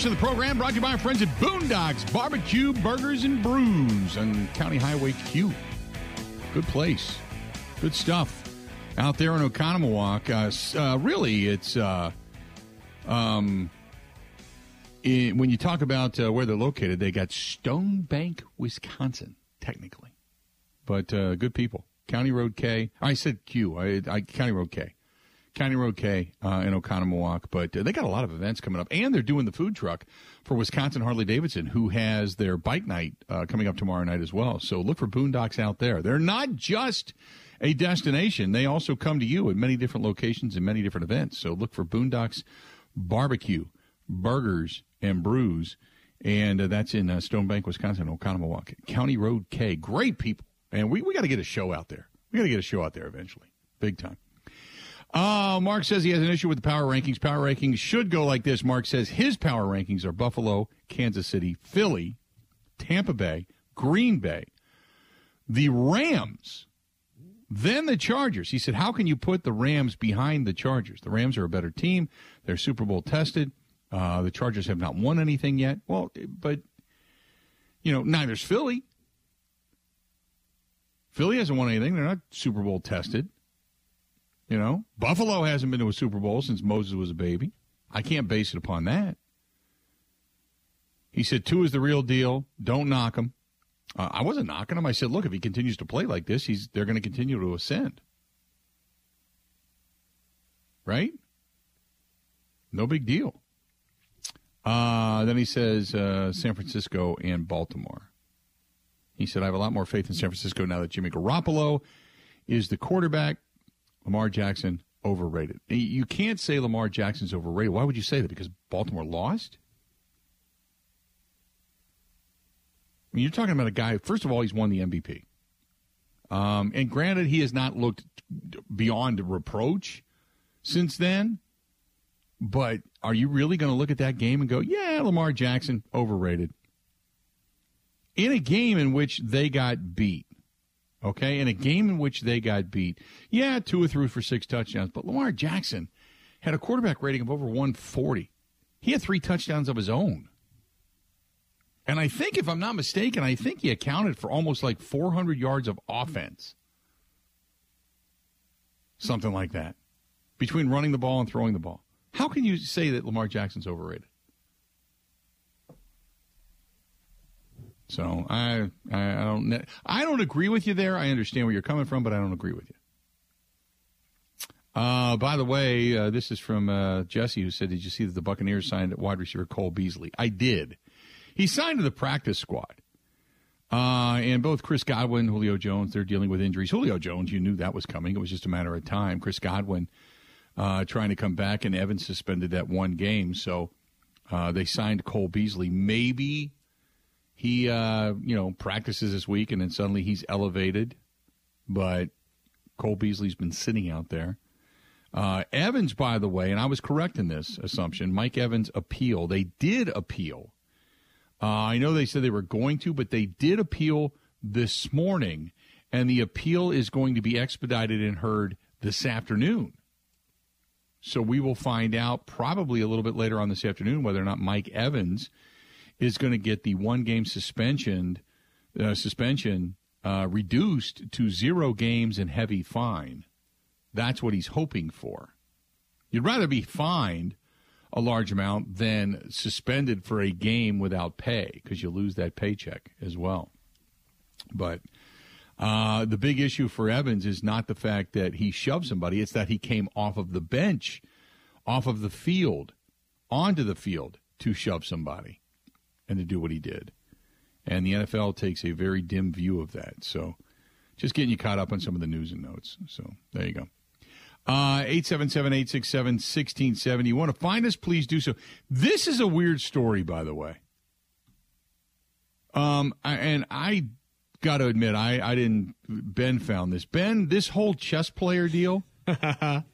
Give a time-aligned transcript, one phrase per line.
[0.00, 3.42] portion of the program brought to you by our friends at Boondocks Barbecue Burgers and
[3.42, 5.52] Brews on County Highway Q.
[6.54, 7.18] Good place.
[7.82, 8.42] Good stuff
[8.96, 10.30] out there in Oconomowoc.
[10.30, 12.12] Uh, uh, really, it's uh,
[13.06, 13.68] um,
[15.04, 20.16] i when you talk about uh, where they're located, they got Stone Bank, Wisconsin, technically,
[20.86, 21.84] but uh, good people.
[22.08, 22.90] County Road K.
[23.02, 23.76] I said Q.
[23.76, 24.94] I, I County Road K.
[25.60, 28.80] County Road K uh, in Oconomowoc, but uh, they got a lot of events coming
[28.80, 30.06] up, and they're doing the food truck
[30.42, 34.32] for Wisconsin Harley Davidson, who has their bike night uh, coming up tomorrow night as
[34.32, 34.58] well.
[34.58, 36.00] So look for Boondocks out there.
[36.00, 37.12] They're not just
[37.60, 41.36] a destination; they also come to you at many different locations and many different events.
[41.36, 42.42] So look for Boondocks
[42.96, 43.66] Barbecue,
[44.08, 45.76] Burgers, and Brews,
[46.24, 49.76] and uh, that's in uh, Stone Bank, Wisconsin, Oconomowoc, County Road K.
[49.76, 52.08] Great people, and we we got to get a show out there.
[52.32, 54.16] We got to get a show out there eventually, big time.
[55.12, 57.20] Uh, Mark says he has an issue with the power rankings.
[57.20, 58.62] Power rankings should go like this.
[58.62, 62.16] Mark says his power rankings are Buffalo, Kansas City, Philly,
[62.78, 64.44] Tampa Bay, Green Bay,
[65.48, 66.66] the Rams,
[67.50, 68.50] then the Chargers.
[68.50, 71.00] He said, How can you put the Rams behind the Chargers?
[71.00, 72.08] The Rams are a better team.
[72.44, 73.50] They're Super Bowl tested.
[73.90, 75.78] Uh, the Chargers have not won anything yet.
[75.88, 76.60] Well, but,
[77.82, 78.84] you know, neither's Philly.
[81.10, 81.96] Philly hasn't won anything.
[81.96, 83.28] They're not Super Bowl tested.
[84.50, 87.52] You know, Buffalo hasn't been to a Super Bowl since Moses was a baby.
[87.88, 89.16] I can't base it upon that.
[91.12, 92.46] He said two is the real deal.
[92.60, 93.32] Don't knock him.
[93.96, 94.86] Uh, I wasn't knocking him.
[94.86, 97.40] I said, look, if he continues to play like this, he's they're going to continue
[97.40, 98.00] to ascend.
[100.84, 101.12] Right?
[102.72, 103.40] No big deal.
[104.64, 108.10] Uh, then he says uh, San Francisco and Baltimore.
[109.14, 111.80] He said, I have a lot more faith in San Francisco now that Jimmy Garoppolo
[112.48, 113.38] is the quarterback.
[114.04, 115.60] Lamar Jackson overrated.
[115.68, 117.72] You can't say Lamar Jackson's overrated.
[117.72, 118.28] Why would you say that?
[118.28, 119.58] Because Baltimore lost?
[123.12, 125.24] I mean, you're talking about a guy, first of all, he's won the MVP.
[126.30, 128.04] Um, and granted, he has not looked
[128.74, 130.04] beyond reproach
[130.62, 131.38] since then.
[132.40, 135.82] But are you really going to look at that game and go, yeah, Lamar Jackson,
[135.92, 136.54] overrated?
[138.16, 140.26] In a game in which they got beat,
[141.02, 142.98] okay, in a game in which they got beat,
[143.30, 145.88] yeah, two or three for six touchdowns, but Lamar Jackson
[146.40, 148.30] had a quarterback rating of over 140.
[148.80, 150.28] He had three touchdowns of his own.
[151.86, 155.38] And I think, if I'm not mistaken, I think he accounted for almost like 400
[155.38, 156.54] yards of offense.
[158.98, 159.76] Something like that.
[160.38, 161.82] Between running the ball and throwing the ball.
[162.14, 164.06] How can you say that Lamar Jackson's overrated?
[167.90, 170.96] So I, I don't I don't agree with you there.
[170.96, 172.76] I understand where you're coming from, but I don't agree with you.
[174.74, 178.04] Uh, by the way, uh, this is from uh, Jesse who said, "Did you see
[178.04, 180.76] that the Buccaneers signed wide receiver Cole Beasley?" I did.
[181.34, 182.74] He signed to the practice squad.
[183.72, 186.72] Uh, and both Chris Godwin, and Julio Jones, they're dealing with injuries.
[186.72, 188.16] Julio Jones, you knew that was coming.
[188.16, 189.20] It was just a matter of time.
[189.20, 189.86] Chris Godwin
[190.56, 193.32] uh, trying to come back, and Evans suspended that one game.
[193.32, 193.70] So
[194.30, 195.70] uh, they signed Cole Beasley.
[195.70, 196.52] Maybe
[197.40, 200.94] he, uh, you know, practices this week, and then suddenly he's elevated.
[201.66, 202.10] But
[202.76, 204.36] Cole Beasley's been sitting out there.
[205.14, 208.12] Uh, Evans, by the way, and I was correct in this assumption.
[208.12, 209.26] Mike Evans appeal.
[209.26, 210.52] They did appeal.
[211.42, 214.12] Uh, I know they said they were going to, but they did appeal
[214.42, 215.52] this morning,
[215.90, 219.72] and the appeal is going to be expedited and heard this afternoon.
[221.00, 224.26] So we will find out probably a little bit later on this afternoon whether or
[224.26, 225.30] not Mike Evans
[226.00, 228.18] is going to get the one game suspension
[228.78, 233.24] uh, suspension uh, reduced to zero games and heavy fine.
[233.92, 235.34] That's what he's hoping for.
[236.10, 237.36] You'd rather be fined
[237.92, 242.92] a large amount than suspended for a game without pay because you lose that paycheck
[243.02, 243.50] as well.
[244.52, 244.80] But
[245.58, 249.32] uh, the big issue for Evans is not the fact that he shoved somebody, it's
[249.32, 251.02] that he came off of the bench,
[251.66, 252.72] off of the field,
[253.30, 255.39] onto the field to shove somebody
[256.10, 256.92] and to do what he did.
[257.66, 260.02] And the NFL takes a very dim view of that.
[260.02, 260.34] So
[260.96, 262.76] just getting you caught up on some of the news and notes.
[262.86, 263.68] So there you go.
[264.46, 267.06] Uh, 877-867-1670.
[267.06, 268.34] You want to find us, please do so.
[268.68, 270.56] This is a weird story, by the way.
[272.54, 273.86] Um, I- and I
[274.40, 276.84] got to admit, I, I didn't, Ben found this.
[276.84, 278.84] Ben, this whole chess player deal.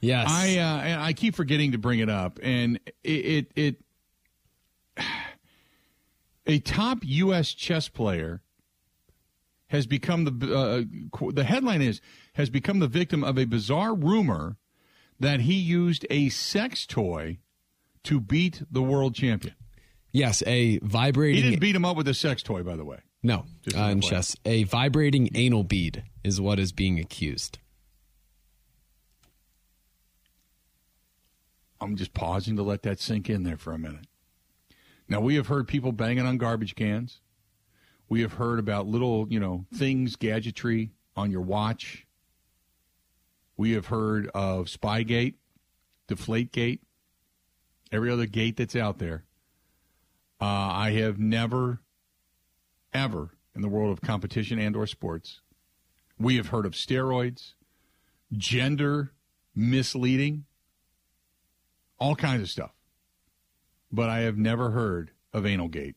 [0.00, 0.26] Yes.
[0.28, 3.76] I uh, I keep forgetting to bring it up, and it, it it
[6.46, 7.52] a top U.S.
[7.52, 8.42] chess player
[9.68, 12.00] has become the uh, the headline is
[12.34, 14.56] has become the victim of a bizarre rumor
[15.18, 17.38] that he used a sex toy
[18.04, 19.54] to beat the world champion.
[20.12, 21.42] Yes, a vibrating.
[21.42, 22.98] He didn't beat him up with a sex toy, by the way.
[23.22, 27.58] no, Just uh, in chess, a vibrating anal bead is what is being accused.
[31.80, 34.06] I'm just pausing to let that sink in there for a minute.
[35.08, 37.20] Now, we have heard people banging on garbage cans.
[38.08, 42.06] We have heard about little, you know, things, gadgetry on your watch.
[43.56, 45.34] We have heard of Spygate,
[46.08, 46.80] Deflategate,
[47.92, 49.24] every other gate that's out there.
[50.40, 51.80] Uh, I have never,
[52.92, 55.40] ever in the world of competition and or sports,
[56.18, 57.54] we have heard of steroids,
[58.32, 59.12] gender
[59.54, 60.44] misleading,
[61.98, 62.73] all kinds of stuff.
[63.94, 65.94] But I have never heard of Analgate.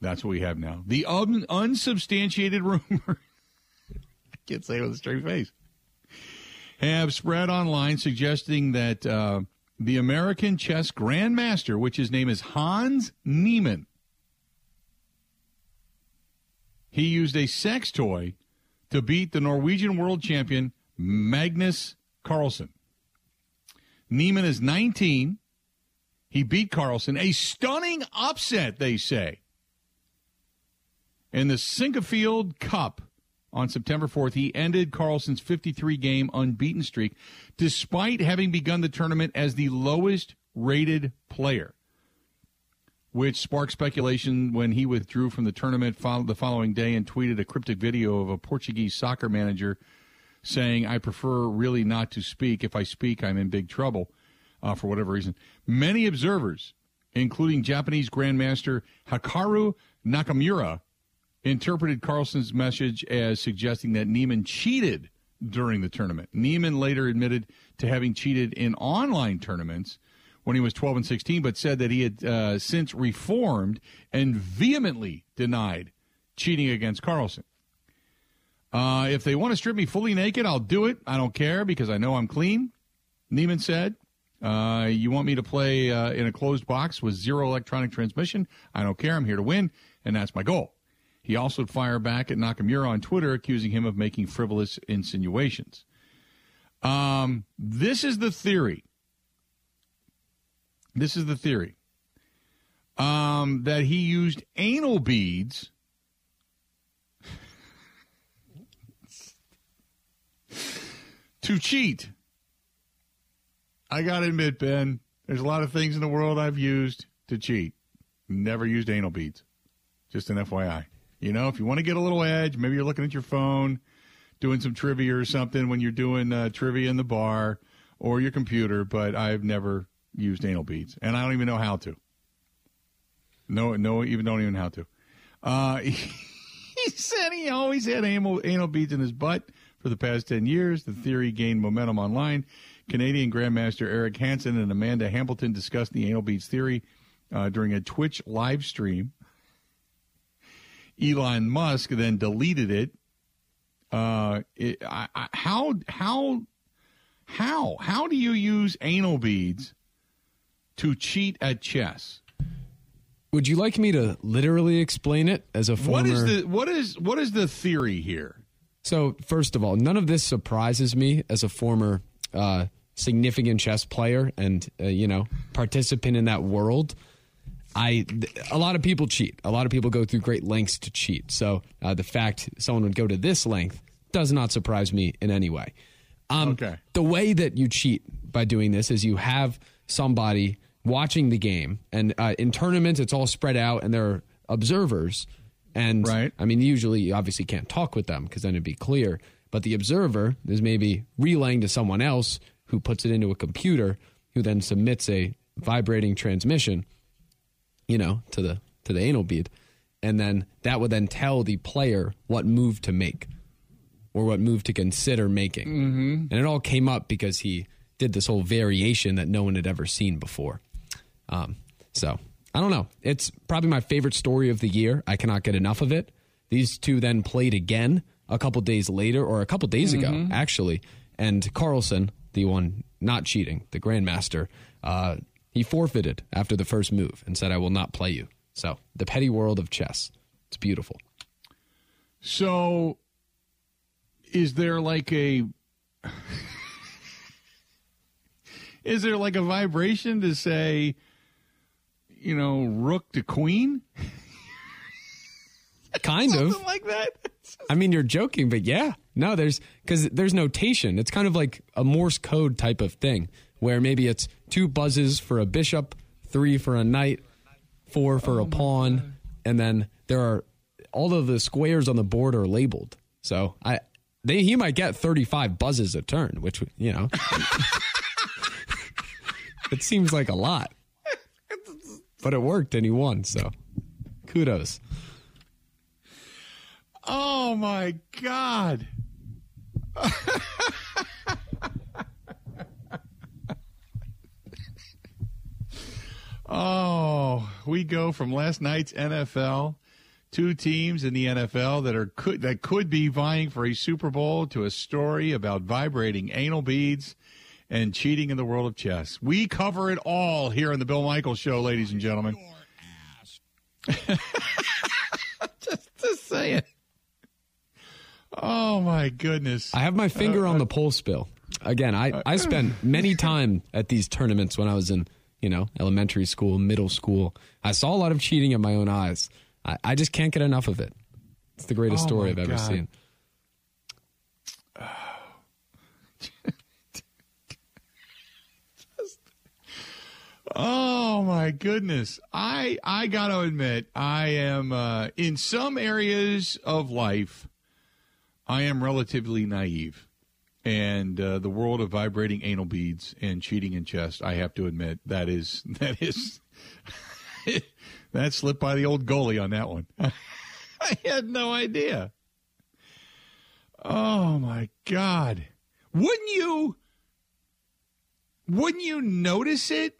[0.00, 0.84] That's what we have now.
[0.86, 3.18] The un- unsubstantiated rumor,
[3.90, 5.50] I can't say it with a straight face,
[6.78, 9.40] have spread online suggesting that uh,
[9.80, 13.86] the American chess grandmaster, which his name is Hans Niemann,
[16.88, 18.34] he used a sex toy
[18.90, 22.68] to beat the Norwegian world champion Magnus Carlsen.
[24.08, 25.38] Niemann is 19.
[26.28, 27.16] He beat Carlsen.
[27.16, 29.40] A stunning upset, they say.
[31.32, 33.02] In the Sinquefield Cup
[33.52, 37.14] on September 4th, he ended Carlsen's 53 game unbeaten streak
[37.56, 41.74] despite having begun the tournament as the lowest rated player,
[43.12, 47.44] which sparked speculation when he withdrew from the tournament the following day and tweeted a
[47.44, 49.78] cryptic video of a Portuguese soccer manager
[50.42, 52.62] saying, I prefer really not to speak.
[52.62, 54.10] If I speak, I'm in big trouble
[54.66, 55.34] uh, for whatever reason.
[55.66, 56.74] Many observers,
[57.12, 59.74] including Japanese Grandmaster Hikaru
[60.04, 60.80] Nakamura,
[61.44, 65.08] interpreted Carlsen's message as suggesting that Niemann cheated
[65.48, 66.30] during the tournament.
[66.32, 67.46] Niemann later admitted
[67.78, 69.98] to having cheated in online tournaments
[70.42, 73.78] when he was 12 and 16, but said that he had uh, since reformed
[74.12, 75.92] and vehemently denied
[76.36, 77.44] cheating against Carlson.
[78.72, 80.98] Uh, if they want to strip me fully naked, I'll do it.
[81.06, 82.72] I don't care because I know I'm clean.
[83.30, 83.94] Niemann said,
[84.42, 88.46] uh, You want me to play uh, in a closed box with zero electronic transmission?
[88.74, 89.14] I don't care.
[89.14, 89.70] I'm here to win,
[90.04, 90.74] and that's my goal.
[91.22, 95.84] He also fired back at Nakamura on Twitter, accusing him of making frivolous insinuations.
[96.82, 98.84] Um, this is the theory.
[100.94, 101.76] This is the theory
[102.96, 105.70] um, that he used anal beads
[111.42, 112.10] to cheat.
[113.90, 117.06] I got to admit, Ben, there's a lot of things in the world I've used
[117.28, 117.74] to cheat.
[118.28, 119.44] Never used anal beads.
[120.10, 120.86] Just an FYI.
[121.20, 123.22] You know, if you want to get a little edge, maybe you're looking at your
[123.22, 123.80] phone,
[124.40, 127.58] doing some trivia or something when you're doing uh, trivia in the bar
[127.98, 131.76] or your computer, but I've never used anal beads, and I don't even know how
[131.78, 131.96] to.
[133.48, 134.86] No, no, even don't even know how to.
[135.42, 139.48] Uh, he said he always had anal, anal beads in his butt
[139.78, 140.84] for the past 10 years.
[140.84, 142.44] The theory gained momentum online.
[142.88, 146.82] Canadian Grandmaster Eric Hansen and Aman Hambleton discussed the anal beads theory
[147.32, 149.12] uh, during a Twitch live stream.
[151.02, 152.90] Elon Musk then deleted it.
[153.92, 156.42] Uh, it I, I, how how
[157.26, 159.74] how how do you use anal beads
[160.76, 162.20] to cheat at chess?
[163.32, 166.02] Would you like me to literally explain it as a former?
[166.02, 168.36] What is the what is what is the theory here?
[168.82, 172.02] So, first of all, none of this surprises me as a former
[172.32, 172.66] uh,
[172.96, 176.94] significant chess player and uh, you know participant in that world.
[177.74, 179.38] I th- a lot of people cheat.
[179.44, 181.30] A lot of people go through great lengths to cheat.
[181.30, 183.80] So uh, the fact someone would go to this length
[184.12, 185.74] does not surprise me in any way.
[186.30, 186.76] Um, Okay.
[186.94, 191.80] The way that you cheat by doing this is you have somebody watching the game,
[191.92, 195.26] and uh, in tournaments it's all spread out, and there are observers.
[195.74, 196.32] And Right.
[196.38, 199.20] I mean, usually you obviously can't talk with them because then it'd be clear.
[199.50, 203.98] But the observer is maybe relaying to someone else who puts it into a computer,
[204.34, 206.84] who then submits a vibrating transmission,
[207.88, 209.50] you know, to the to the anal bead,
[210.02, 213.26] and then that would then tell the player what move to make
[214.14, 215.68] or what move to consider making.
[215.68, 216.14] Mm-hmm.
[216.30, 217.66] And it all came up because he
[217.98, 220.60] did this whole variation that no one had ever seen before.
[221.28, 221.56] Um,
[221.92, 222.18] so
[222.54, 222.86] I don't know.
[223.02, 225.02] It's probably my favorite story of the year.
[225.06, 226.12] I cannot get enough of it.
[226.48, 230.80] These two then played again a couple days later, or a couple days ago, actually.
[231.18, 234.46] And Carlsen, the one not cheating, the grandmaster,
[234.84, 235.16] uh,
[235.50, 239.06] he forfeited after the first move and said, "I will not play you." So the
[239.06, 240.12] petty world of chess.
[240.48, 240.98] It's beautiful.
[242.20, 242.98] So,
[244.32, 245.44] is there like a
[248.84, 250.94] is there like a vibration to say,
[252.08, 253.80] you know, rook to queen?
[256.02, 256.62] Kind of.
[256.64, 257.10] Like that.
[257.70, 258.94] I mean, you're joking, but yeah.
[259.14, 260.98] No, there's because there's notation.
[260.98, 265.18] It's kind of like a Morse code type of thing where maybe it's two buzzes
[265.18, 265.94] for a bishop,
[266.28, 267.20] three for a knight,
[267.88, 270.44] four for a pawn, and then there are
[270.92, 272.96] all of the squares on the board are labeled.
[273.22, 273.80] So I,
[274.24, 277.08] they he might get 35 buzzes a turn, which you know,
[279.72, 280.72] it seems like a lot,
[282.22, 283.24] but it worked and he won.
[283.24, 283.50] So
[284.26, 284.80] kudos.
[287.06, 288.88] Oh my God.
[296.48, 299.76] oh, we go from last night's NFL,
[300.32, 304.10] two teams in the NFL that are could that could be vying for a Super
[304.10, 307.14] Bowl to a story about vibrating anal beads
[307.70, 309.22] and cheating in the world of chess.
[309.22, 312.36] We cover it all here on the Bill Michaels show, ladies and gentlemen.
[315.60, 316.62] just just saying.
[318.36, 319.74] Oh my goodness.
[319.74, 321.28] I have my finger uh, on uh, the pulse, Bill.
[321.62, 325.06] Again, I, uh, I spent many time at these tournaments when I was in,
[325.40, 327.34] you know, elementary school, middle school.
[327.64, 329.28] I saw a lot of cheating in my own eyes.
[329.64, 330.92] I, I just can't get enough of it.
[331.56, 332.58] It's the greatest Oh, story I've ever God.
[332.58, 332.88] seen.
[340.54, 342.20] Oh my goodness.
[342.32, 347.48] I I got to admit I am uh, in some areas of life
[348.46, 350.06] I am relatively naive.
[350.64, 354.66] And uh, the world of vibrating anal beads and cheating in chess, I have to
[354.66, 356.40] admit that is that is
[358.12, 359.86] that slipped by the old goalie on that one.
[360.80, 362.12] I had no idea.
[363.84, 365.46] Oh my god.
[365.94, 366.76] Wouldn't you
[368.48, 369.98] wouldn't you notice it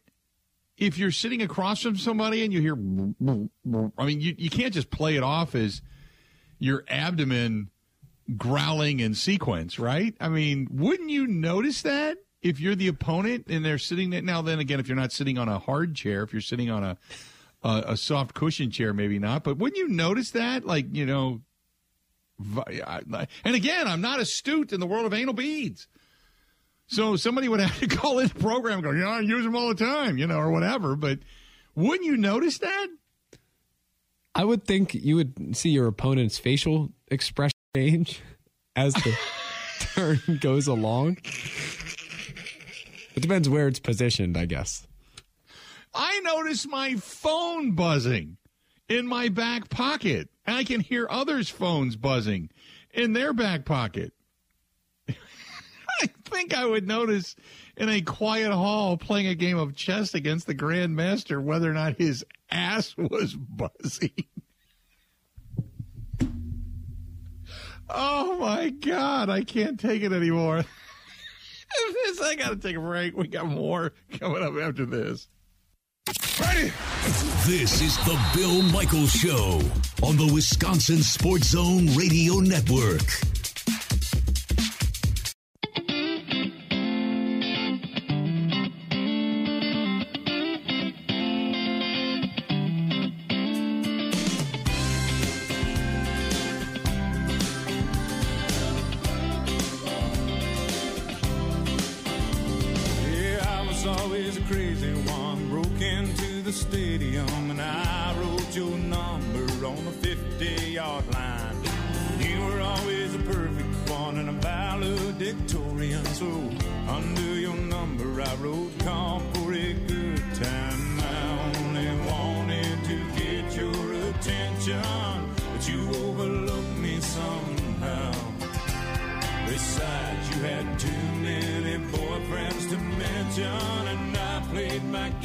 [0.76, 4.90] if you're sitting across from somebody and you hear I mean you you can't just
[4.90, 5.80] play it off as
[6.58, 7.70] your abdomen
[8.36, 10.14] growling in sequence, right?
[10.20, 14.22] I mean, wouldn't you notice that if you're the opponent and they're sitting there?
[14.22, 16.82] Now, then again, if you're not sitting on a hard chair, if you're sitting on
[16.82, 16.98] a
[17.66, 19.44] a, soft cushion chair, maybe not.
[19.44, 20.64] But wouldn't you notice that?
[20.64, 21.40] Like, you know,
[22.38, 25.88] and again, I'm not astute in the world of anal beads.
[26.86, 29.44] So somebody would have to call in the program and go, you know, I use
[29.44, 30.96] them all the time, you know, or whatever.
[30.96, 31.20] But
[31.74, 32.88] wouldn't you notice that?
[34.34, 38.22] I would think you would see your opponent's facial expression change
[38.74, 39.14] as the
[39.80, 41.18] turn goes along.
[43.14, 44.86] It depends where it's positioned, I guess.
[45.94, 48.38] I notice my phone buzzing
[48.88, 50.30] in my back pocket.
[50.46, 52.48] And I can hear others' phones buzzing
[52.94, 54.14] in their back pocket.
[55.08, 57.36] I think I would notice
[57.76, 61.74] in a quiet hall playing a game of chess against the Grand Master whether or
[61.74, 64.24] not his ass was buzzing.
[67.88, 70.64] Oh my God, I can't take it anymore.
[72.22, 73.16] I got to take a break.
[73.16, 75.28] We got more coming up after this.
[76.40, 76.72] Ready?
[77.46, 79.60] This is the Bill Michaels Show
[80.02, 83.35] on the Wisconsin Sports Zone Radio Network.
[106.56, 111.56] Stadium and I wrote your number on the 50 yard line.
[112.18, 116.04] You were always a perfect one and a valedictorian.
[116.06, 116.26] So
[116.88, 121.00] under your number, I wrote call for a good time.
[121.00, 124.82] I only wanted to get your attention,
[125.52, 128.12] but you overlooked me somehow.
[129.46, 133.85] Besides, you had too many boyfriends to mention,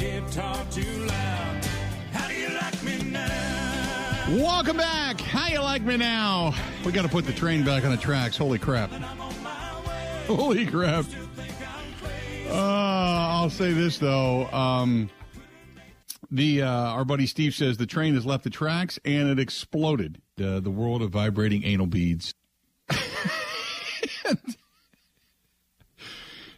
[0.02, 1.64] guitar too loud.
[2.12, 4.26] How do you like me now?
[4.30, 5.20] Welcome back.
[5.20, 6.54] How you like me now?
[6.84, 8.36] We got to put the train back on the tracks.
[8.36, 8.90] Holy crap.
[10.26, 11.04] Holy crap.
[12.48, 14.46] Uh, I'll say this though.
[14.46, 15.08] Um,
[16.32, 20.20] the uh, our buddy Steve says the train has left the tracks and it exploded.
[20.42, 22.34] Uh, the world of vibrating anal beads.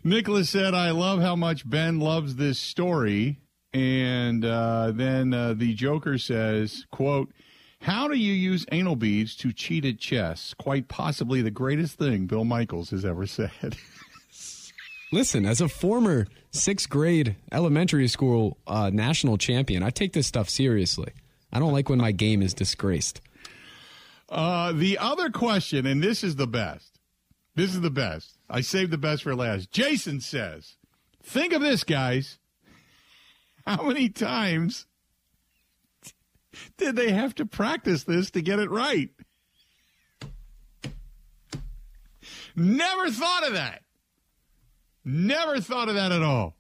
[0.05, 3.41] Nicholas said, "I love how much Ben loves this story."
[3.73, 7.33] And uh, then uh, the Joker says, "quote
[7.81, 10.55] How do you use anal beads to cheat at chess?
[10.55, 13.77] Quite possibly the greatest thing Bill Michaels has ever said.
[15.13, 20.51] Listen, as a former sixth grade elementary school uh, national champion, I take this stuff
[20.51, 21.13] seriously.
[21.53, 23.21] I don't like when my game is disgraced.
[24.29, 26.94] Uh, the other question, and this is the best.
[27.55, 28.37] This is the best.
[28.51, 29.71] I saved the best for last.
[29.71, 30.77] Jason says,
[31.23, 32.39] think of this, guys.
[33.67, 34.87] How many times
[36.77, 39.11] did they have to practice this to get it right?
[42.57, 43.83] Never thought of that.
[45.05, 46.57] Never thought of that at all.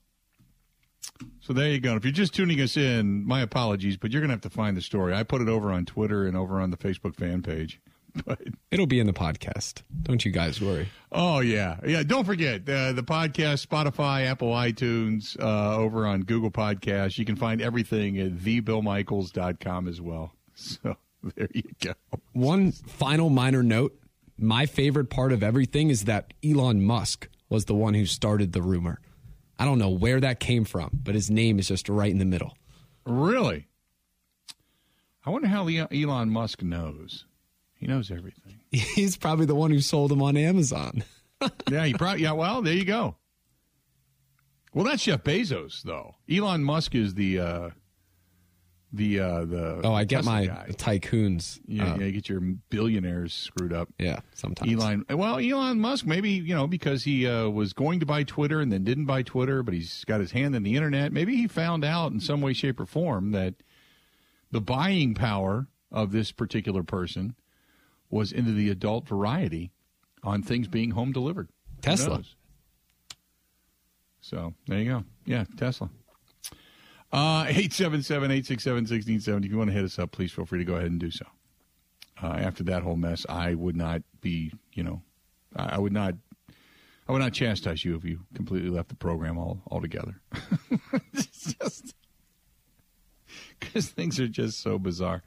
[1.40, 1.94] So there you go.
[1.96, 4.76] If you're just tuning us in, my apologies, but you're going to have to find
[4.76, 5.14] the story.
[5.14, 7.80] I put it over on Twitter and over on the Facebook fan page.
[8.24, 8.40] But
[8.70, 9.82] It'll be in the podcast.
[10.02, 10.88] Don't you guys worry.
[11.10, 12.02] oh yeah, yeah.
[12.02, 17.18] Don't forget uh, the podcast, Spotify, Apple, iTunes, uh, over on Google Podcasts.
[17.18, 20.32] You can find everything at thebillmichaels.com as well.
[20.56, 20.96] So
[21.34, 21.94] there you go.
[22.32, 23.98] One final minor note
[24.38, 28.62] my favorite part of everything is that Elon Musk was the one who started the
[28.62, 29.00] rumor.
[29.58, 32.24] I don't know where that came from, but his name is just right in the
[32.24, 32.56] middle.
[33.06, 33.68] Really?
[35.24, 37.26] I wonder how Elon Musk knows.
[37.84, 38.60] He knows everything.
[38.70, 41.04] He's probably the one who sold them on Amazon.
[41.70, 42.22] yeah, he probably.
[42.22, 43.16] Yeah, well, there you go.
[44.72, 46.14] Well, that's Jeff Bezos, though.
[46.30, 47.70] Elon Musk is the uh,
[48.90, 49.80] the uh, the.
[49.84, 50.68] Oh, I get Tesla my guy.
[50.70, 51.60] tycoons.
[51.66, 53.90] Yeah, uh, yeah, you get your billionaires screwed up.
[53.98, 54.72] yeah, sometimes.
[54.72, 58.62] Elon, well, Elon Musk, maybe you know because he uh, was going to buy Twitter
[58.62, 61.12] and then didn't buy Twitter, but he's got his hand in the internet.
[61.12, 63.56] Maybe he found out in some way, shape, or form that
[64.50, 67.34] the buying power of this particular person
[68.14, 69.72] was into the adult variety
[70.22, 71.48] on things being home delivered.
[71.82, 72.22] Tesla.
[74.20, 75.04] So there you go.
[75.26, 75.90] Yeah, Tesla.
[77.12, 79.44] Uh, 877-867-1670.
[79.44, 81.10] If you want to hit us up, please feel free to go ahead and do
[81.10, 81.26] so.
[82.22, 85.02] Uh, after that whole mess, I would not be, you know,
[85.56, 86.14] I, I would not,
[87.08, 90.20] I would not chastise you if you completely left the program all altogether.
[91.12, 91.94] it's just
[93.58, 95.24] because things are just so bizarre.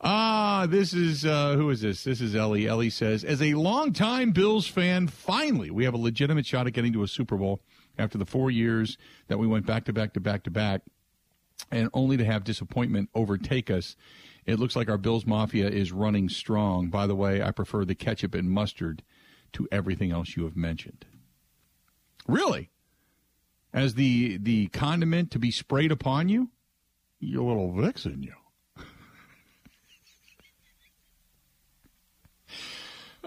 [0.00, 2.04] Ah, this is uh, who is this?
[2.04, 2.66] This is Ellie.
[2.66, 6.92] Ellie says, as a longtime Bills fan, finally we have a legitimate shot at getting
[6.92, 7.62] to a Super Bowl
[7.98, 10.82] after the four years that we went back to back to back to back
[11.70, 13.96] and only to have disappointment overtake us.
[14.44, 16.88] It looks like our Bills Mafia is running strong.
[16.88, 19.02] By the way, I prefer the ketchup and mustard
[19.54, 21.06] to everything else you have mentioned.
[22.28, 22.70] Really?
[23.72, 26.50] As the the condiment to be sprayed upon you?
[27.18, 28.34] You little vixen, you.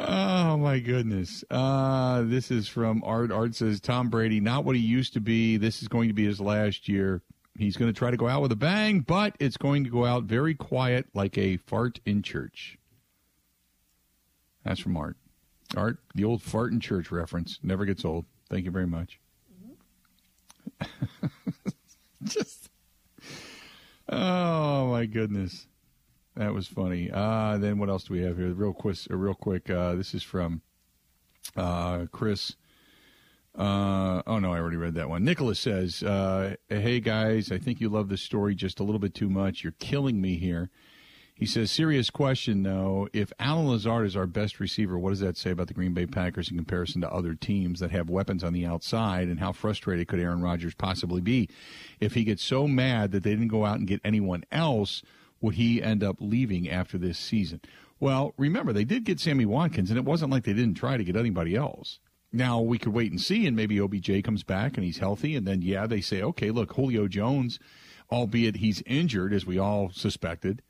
[0.02, 1.44] Oh my goodness!
[1.52, 3.34] Uh, this is from Art.
[3.34, 5.58] Art says Tom Brady, not what he used to be.
[5.58, 7.22] This is going to be his last year.
[7.58, 10.06] He's going to try to go out with a bang, but it's going to go
[10.06, 12.78] out very quiet, like a fart in church.
[14.64, 15.18] That's from Art.
[15.76, 18.24] Art, the old fart in church reference never gets old.
[18.50, 19.20] Thank you very much.
[22.24, 22.70] Just,
[24.08, 25.68] oh my goodness.
[26.39, 27.12] That was funny.
[27.12, 28.54] Uh, then what else do we have here?
[28.54, 28.97] Real quick.
[29.12, 29.69] Uh, real quick.
[29.69, 30.62] Uh, this is from
[31.58, 32.56] uh, Chris.
[33.54, 35.25] Uh, oh no, I already read that one.
[35.25, 39.13] Nicholas says, uh, "Hey guys, I think you love this story just a little bit
[39.13, 39.65] too much.
[39.65, 40.69] You're killing me here."
[41.36, 43.10] He says, "Serious question though.
[43.12, 46.06] If Allen Lazard is our best receiver, what does that say about the Green Bay
[46.06, 49.28] Packers in comparison to other teams that have weapons on the outside?
[49.28, 51.49] And how frustrated could Aaron Rodgers possibly be
[51.99, 55.04] if he gets so mad that they didn't go out and get anyone else?"
[55.41, 57.62] Would he end up leaving after this season?
[57.99, 61.04] Well, remember, they did get Sammy Watkins, and it wasn't like they didn't try to
[61.04, 61.99] get anybody else.
[62.32, 65.47] Now, we could wait and see, and maybe OBJ comes back and he's healthy, and
[65.47, 67.60] then, yeah, they say, okay, look, Julio Jones,
[68.12, 70.62] albeit he's injured, as we all suspected,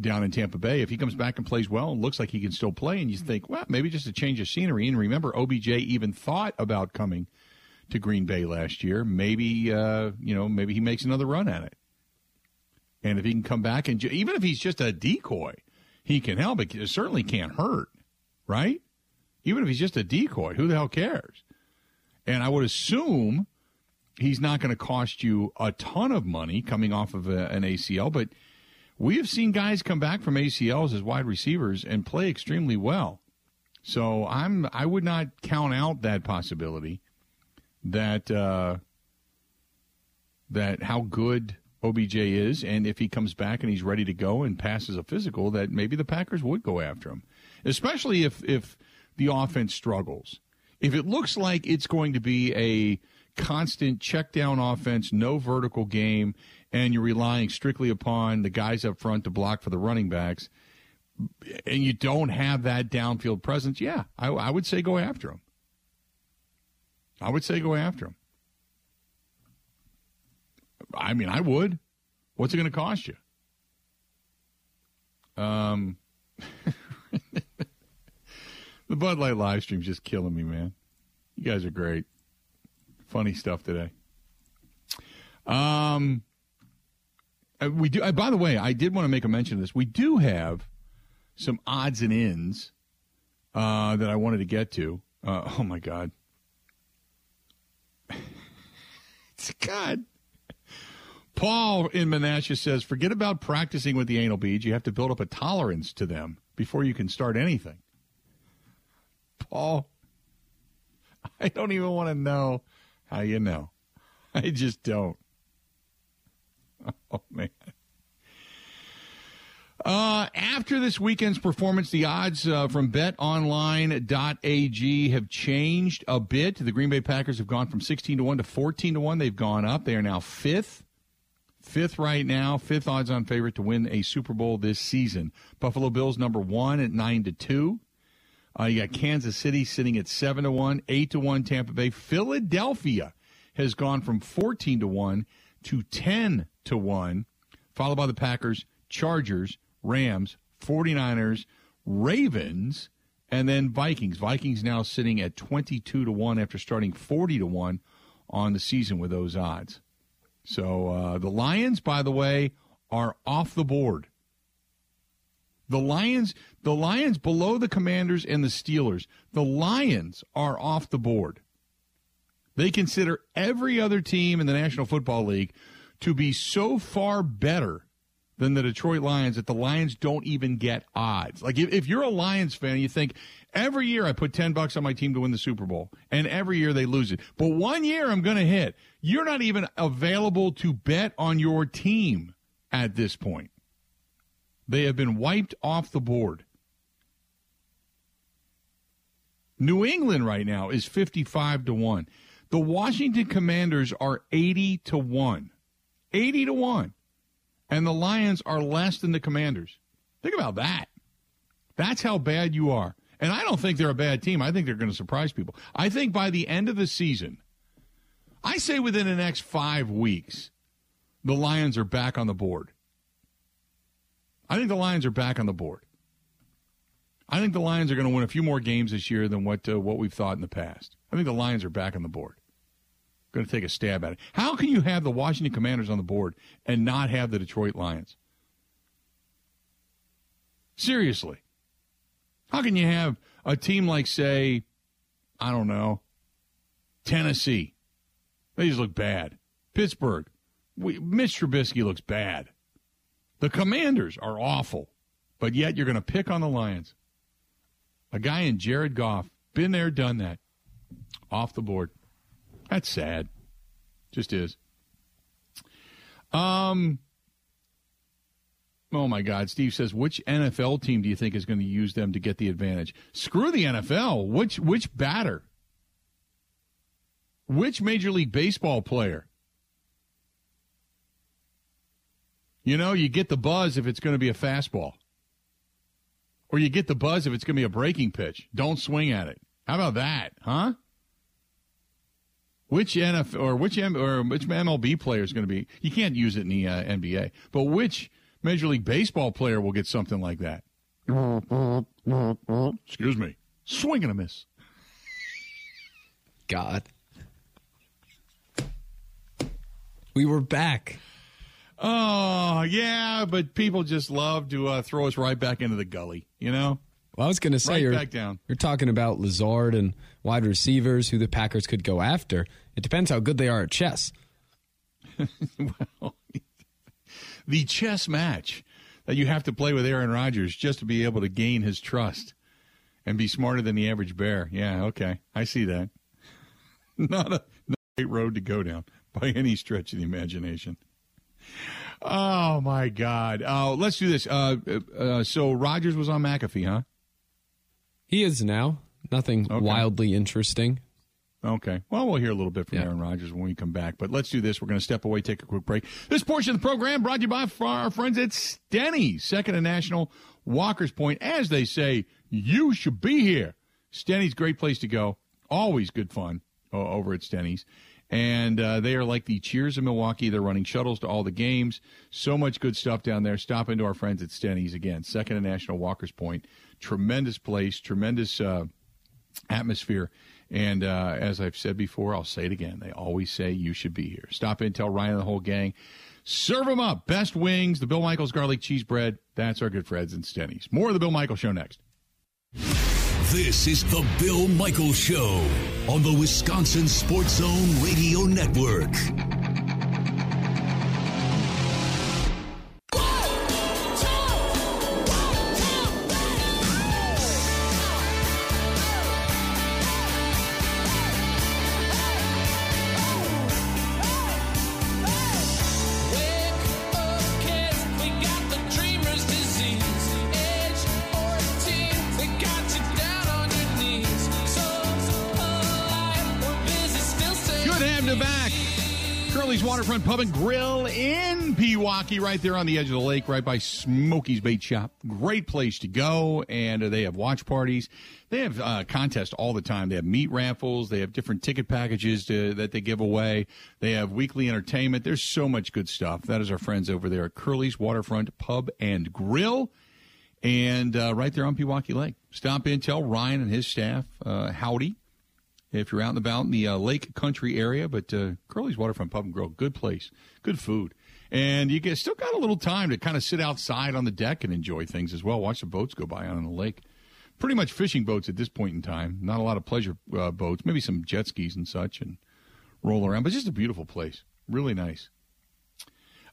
[0.00, 2.40] down in Tampa Bay, if he comes back and plays well and looks like he
[2.40, 4.88] can still play, and you think, well, maybe just a change of scenery.
[4.88, 7.26] And remember, OBJ even thought about coming
[7.90, 9.04] to Green Bay last year.
[9.04, 11.74] Maybe, uh, you know, maybe he makes another run at it.
[13.02, 15.54] And if he can come back and even if he's just a decoy,
[16.02, 16.60] he can help.
[16.60, 17.88] It certainly can't hurt,
[18.46, 18.80] right?
[19.44, 21.44] Even if he's just a decoy, who the hell cares?
[22.26, 23.46] And I would assume
[24.18, 27.62] he's not going to cost you a ton of money coming off of a, an
[27.62, 28.28] ACL, but
[28.98, 33.22] we have seen guys come back from ACLs as wide receivers and play extremely well.
[33.82, 37.00] So I'm I would not count out that possibility
[37.82, 38.76] that uh,
[40.50, 44.42] that how good OBJ is, and if he comes back and he's ready to go
[44.42, 47.22] and passes a physical, that maybe the Packers would go after him,
[47.64, 48.76] especially if if
[49.16, 50.40] the offense struggles.
[50.80, 53.00] If it looks like it's going to be a
[53.40, 56.34] constant check down offense, no vertical game,
[56.72, 60.48] and you're relying strictly upon the guys up front to block for the running backs,
[61.66, 65.40] and you don't have that downfield presence, yeah, I, I would say go after him.
[67.20, 68.14] I would say go after him.
[70.94, 71.78] I mean, I would.
[72.36, 73.16] What's it going to cost you?
[75.36, 75.96] Um,
[78.88, 80.72] the Bud Light live stream's just killing me, man.
[81.36, 82.04] You guys are great.
[83.08, 83.90] Funny stuff today.
[85.46, 86.22] Um,
[87.60, 88.02] uh, we do.
[88.02, 89.74] Uh, by the way, I did want to make a mention of this.
[89.74, 90.68] We do have
[91.36, 92.72] some odds and ends
[93.54, 95.00] uh, that I wanted to get to.
[95.26, 96.10] Uh, oh my god,
[99.60, 100.04] God.
[101.40, 104.66] Paul in Menasha says, forget about practicing with the anal beads.
[104.66, 107.78] You have to build up a tolerance to them before you can start anything.
[109.38, 109.88] Paul,
[111.40, 112.60] I don't even want to know
[113.06, 113.70] how you know.
[114.34, 115.16] I just don't.
[117.10, 117.48] Oh, man.
[119.84, 126.56] Uh, after this weekend's performance, the odds uh, from betonline.ag have changed a bit.
[126.56, 129.18] The Green Bay Packers have gone from 16 to 1 to 14 to 1.
[129.18, 129.86] They've gone up.
[129.86, 130.84] They are now fifth.
[131.62, 135.32] Fifth right now, fifth odds on favorite to win a Super Bowl this season.
[135.58, 137.80] Buffalo Bills number one at 9 to 2.
[138.58, 141.90] Uh, you got Kansas City sitting at 7 to 1, 8 to 1 Tampa Bay.
[141.90, 143.12] Philadelphia
[143.54, 145.26] has gone from 14 to 1
[145.64, 147.26] to 10 to 1,
[147.74, 151.44] followed by the Packers, Chargers, Rams, 49ers,
[151.84, 152.88] Ravens,
[153.30, 154.18] and then Vikings.
[154.18, 157.80] Vikings now sitting at 22 to 1 after starting 40 to 1
[158.30, 159.80] on the season with those odds.
[160.44, 162.52] So uh, the Lions, by the way,
[162.90, 164.08] are off the board.
[165.68, 169.06] The Lions, the Lions below the Commanders and the Steelers.
[169.32, 171.40] The Lions are off the board.
[172.56, 175.52] They consider every other team in the National Football League
[176.00, 177.86] to be so far better
[178.40, 181.42] than the Detroit Lions that the Lions don't even get odds.
[181.42, 183.12] Like if, if you're a Lions fan, you think
[183.52, 186.26] every year I put 10 bucks on my team to win the Super Bowl and
[186.26, 187.20] every year they lose it.
[187.36, 188.76] But one year I'm going to hit.
[189.02, 192.34] You're not even available to bet on your team
[192.72, 193.50] at this point.
[194.66, 196.44] They have been wiped off the board.
[199.58, 202.08] New England right now is 55 to 1.
[202.48, 205.50] The Washington Commanders are 80 to 1.
[206.14, 206.94] 80 to 1
[207.70, 209.78] and the Lions are less than the Commanders.
[210.22, 210.86] Think about that.
[211.76, 212.94] That's how bad you are.
[213.20, 214.42] And I don't think they're a bad team.
[214.42, 215.54] I think they're going to surprise people.
[215.74, 217.38] I think by the end of the season,
[218.42, 220.50] I say within the next five weeks,
[221.24, 222.72] the Lions are back on the board.
[224.48, 225.80] I think the Lions are back on the board.
[227.28, 229.44] I think the Lions are going to win a few more games this year than
[229.44, 230.96] what uh, what we've thought in the past.
[231.12, 232.39] I think the Lions are back on the board
[233.32, 234.18] going to take a stab at it.
[234.32, 236.34] How can you have the Washington Commanders on the board
[236.66, 238.16] and not have the Detroit Lions?
[240.76, 241.38] Seriously.
[242.50, 244.64] How can you have a team like, say,
[245.38, 246.00] I don't know,
[247.04, 247.74] Tennessee?
[248.56, 249.38] They just look bad.
[249.74, 250.26] Pittsburgh,
[250.76, 252.48] we, Mitch Trubisky looks bad.
[253.38, 254.90] The Commanders are awful,
[255.38, 256.94] but yet you're going to pick on the Lions.
[258.12, 260.40] A guy in Jared Goff, been there, done that,
[261.30, 261.90] off the board.
[262.70, 263.28] That's sad.
[264.12, 264.56] Just is.
[266.32, 267.00] Um.
[268.92, 269.50] Oh my God!
[269.50, 272.38] Steve says, which NFL team do you think is going to use them to get
[272.38, 272.94] the advantage?
[273.12, 274.28] Screw the NFL.
[274.28, 275.42] Which which batter?
[277.46, 279.26] Which Major League Baseball player?
[282.62, 284.92] You know, you get the buzz if it's going to be a fastball,
[286.48, 288.48] or you get the buzz if it's going to be a breaking pitch.
[288.54, 289.40] Don't swing at it.
[289.66, 290.74] How about that, huh?
[292.70, 295.66] Which NFL or which M, or which MLB player is going to be?
[295.82, 298.12] You can't use it in the uh, NBA, but which
[298.44, 300.62] Major League Baseball player will get something like that?
[302.86, 304.46] Excuse me, swing and a miss.
[306.46, 306.84] God,
[310.14, 311.00] we were back.
[311.76, 316.28] Oh yeah, but people just love to uh, throw us right back into the gully.
[316.38, 316.78] You know.
[317.16, 318.38] Well, I was going to say right you're, back down.
[318.48, 322.46] you're talking about Lazard and wide receivers who the Packers could go after.
[322.76, 324.12] It depends how good they are at chess.
[326.00, 326.14] well,
[327.46, 328.64] the chess match
[329.06, 331.80] that you have to play with Aaron Rodgers just to be able to gain his
[331.80, 332.34] trust
[333.04, 334.48] and be smarter than the average bear.
[334.52, 335.20] Yeah, okay.
[335.34, 335.90] I see that.
[336.98, 340.76] not, a, not a great road to go down by any stretch of the imagination.
[342.02, 343.42] Oh my God!
[343.42, 344.26] Uh, let's do this.
[344.26, 344.56] Uh,
[344.96, 346.82] uh, so Rodgers was on McAfee, huh?
[348.06, 348.78] He is now.
[349.10, 349.64] Nothing Okay.
[349.64, 350.80] wildly interesting.
[351.42, 351.82] Okay.
[351.88, 352.84] Well, we'll hear a little bit from Yeah.
[352.84, 353.94] Aaron Rodgers when we come back.
[353.96, 354.60] But let's do this.
[354.60, 355.84] We're going to step away, take a quick break.
[356.08, 359.64] This portion of the program brought to you by our friends at Steny, second and
[359.64, 360.12] national
[360.44, 361.22] Walker's Point.
[361.22, 363.54] As they say, you should be here.
[363.90, 365.16] Steny's great place to go.
[365.48, 367.64] Always good fun uh, over at Steny's.
[368.12, 370.28] And uh, they are like the Cheers of Milwaukee.
[370.30, 371.80] They're running shuttles to all the games.
[372.10, 373.38] So much good stuff down there.
[373.38, 375.04] Stop into our friends at Steny's again.
[375.04, 376.44] Second and National Walker's Point.
[376.80, 377.80] Tremendous place.
[377.80, 378.64] Tremendous uh,
[379.48, 380.10] atmosphere.
[380.50, 382.80] And uh, as I've said before, I'll say it again.
[382.82, 384.28] They always say you should be here.
[384.30, 385.74] Stop in, tell Ryan and the whole gang.
[386.24, 387.06] Serve them up.
[387.06, 389.18] Best wings, the Bill Michaels garlic cheese bread.
[389.36, 390.68] That's our good friends and Steny's.
[390.70, 391.80] More of the Bill Michaels Show next.
[392.52, 395.44] This is the Bill Michaels Show
[395.88, 398.90] on the Wisconsin Sports Zone Radio Network.
[432.18, 434.90] Right there on the edge of the lake, right by Smokey's Bait Shop.
[435.06, 437.88] Great place to go, and they have watch parties.
[438.30, 439.88] They have uh, contests all the time.
[439.88, 440.90] They have meat raffles.
[440.90, 443.46] They have different ticket packages to, that they give away.
[443.78, 445.04] They have weekly entertainment.
[445.04, 446.22] There's so much good stuff.
[446.22, 449.70] That is our friends over there at Curly's Waterfront Pub and Grill,
[450.42, 452.16] and uh, right there on Pewaukee Lake.
[452.32, 454.96] Stop in, tell Ryan and his staff uh, howdy
[455.72, 457.88] if you're out and about in the uh, Lake Country area.
[457.88, 460.10] But uh, Curly's Waterfront Pub and Grill, good place,
[460.42, 460.92] good food,
[461.30, 464.10] and you get still got a little time to kind of sit outside on the
[464.10, 465.40] deck and enjoy things as well.
[465.40, 466.82] Watch the boats go by on the lake.
[467.38, 469.18] Pretty much fishing boats at this point in time.
[469.22, 472.18] Not a lot of pleasure uh, boats, maybe some jet skis and such, and
[472.82, 473.22] roll around.
[473.22, 475.08] But just a beautiful place, really nice.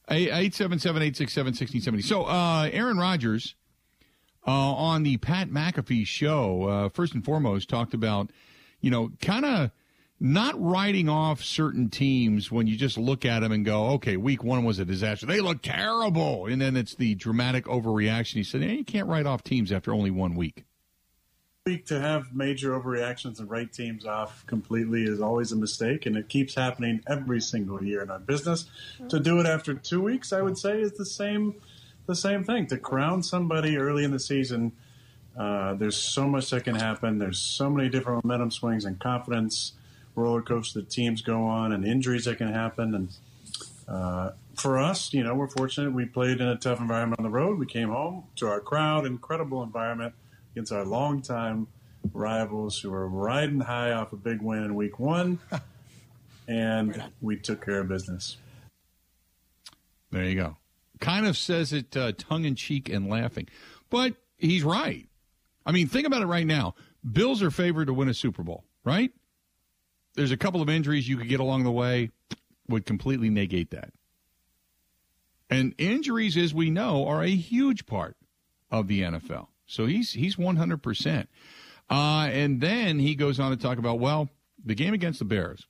[0.09, 2.01] Eight seven seven eight six seven sixteen seventy.
[2.01, 3.55] So, uh, Aaron Rodgers
[4.45, 8.31] uh, on the Pat McAfee show, uh, first and foremost, talked about,
[8.79, 9.71] you know, kind of
[10.19, 14.43] not writing off certain teams when you just look at them and go, okay, week
[14.43, 15.25] one was a disaster.
[15.25, 16.47] They look terrible.
[16.47, 18.33] And then it's the dramatic overreaction.
[18.33, 20.65] He said, yeah, you can't write off teams after only one week.
[21.67, 26.17] week to have major overreactions and write teams off completely is always a mistake, and
[26.17, 28.65] it keeps happening every single year in our business.
[29.09, 31.55] To do it after two weeks, I would say, is the same
[32.07, 32.65] the same thing.
[32.67, 34.71] To crown somebody early in the season,
[35.37, 37.19] uh, there's so much that can happen.
[37.19, 39.73] There's so many different momentum swings and confidence
[40.17, 42.95] roller coaster that teams go on, and injuries that can happen.
[42.95, 43.09] And
[43.87, 45.93] uh, for us, you know, we're fortunate.
[45.93, 47.59] We played in a tough environment on the road.
[47.59, 50.13] We came home to our crowd, incredible environment
[50.51, 51.67] against our longtime
[52.13, 55.39] rivals who were riding high off a big win in week one,
[56.47, 58.37] and we took care of business.
[60.11, 60.57] There you go.
[60.99, 63.47] Kind of says it uh, tongue in cheek and laughing,
[63.89, 65.05] but he's right.
[65.65, 66.75] I mean, think about it right now.
[67.09, 69.11] Bills are favored to win a Super Bowl, right?
[70.17, 72.11] There's a couple of injuries you could get along the way,
[72.67, 73.93] would completely negate that.
[75.49, 78.17] And injuries, as we know, are a huge part
[78.69, 79.47] of the NFL.
[79.65, 81.27] So he's he's 100%.
[81.89, 84.29] Uh, and then he goes on to talk about, well,
[84.65, 85.65] the game against the Bears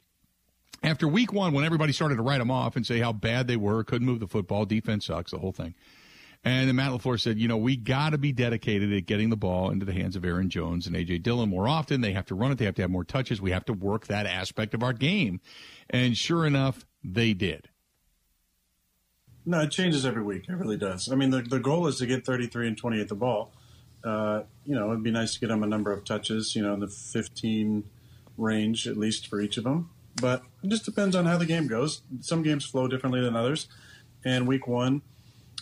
[0.83, 3.57] after week one, when everybody started to write them off and say how bad they
[3.57, 5.73] were, couldn't move the football, defense sucks, the whole thing.
[6.43, 9.37] And then Matt LaFleur said, you know, we got to be dedicated at getting the
[9.37, 11.19] ball into the hands of Aaron Jones and A.J.
[11.19, 12.01] Dillon more often.
[12.01, 12.57] They have to run it.
[12.57, 13.41] They have to have more touches.
[13.41, 15.41] We have to work that aspect of our game.
[15.89, 17.69] And sure enough, they did.
[19.45, 20.49] No, it changes every week.
[20.49, 21.09] It really does.
[21.11, 23.53] I mean, the, the goal is to get 33 and 20 at the ball.
[24.03, 26.73] Uh, you know, it'd be nice to get them a number of touches, you know,
[26.73, 27.83] in the 15
[28.37, 29.89] range at least for each of them.
[30.21, 32.01] But it just depends on how the game goes.
[32.21, 33.67] Some games flow differently than others.
[34.25, 35.01] And week one,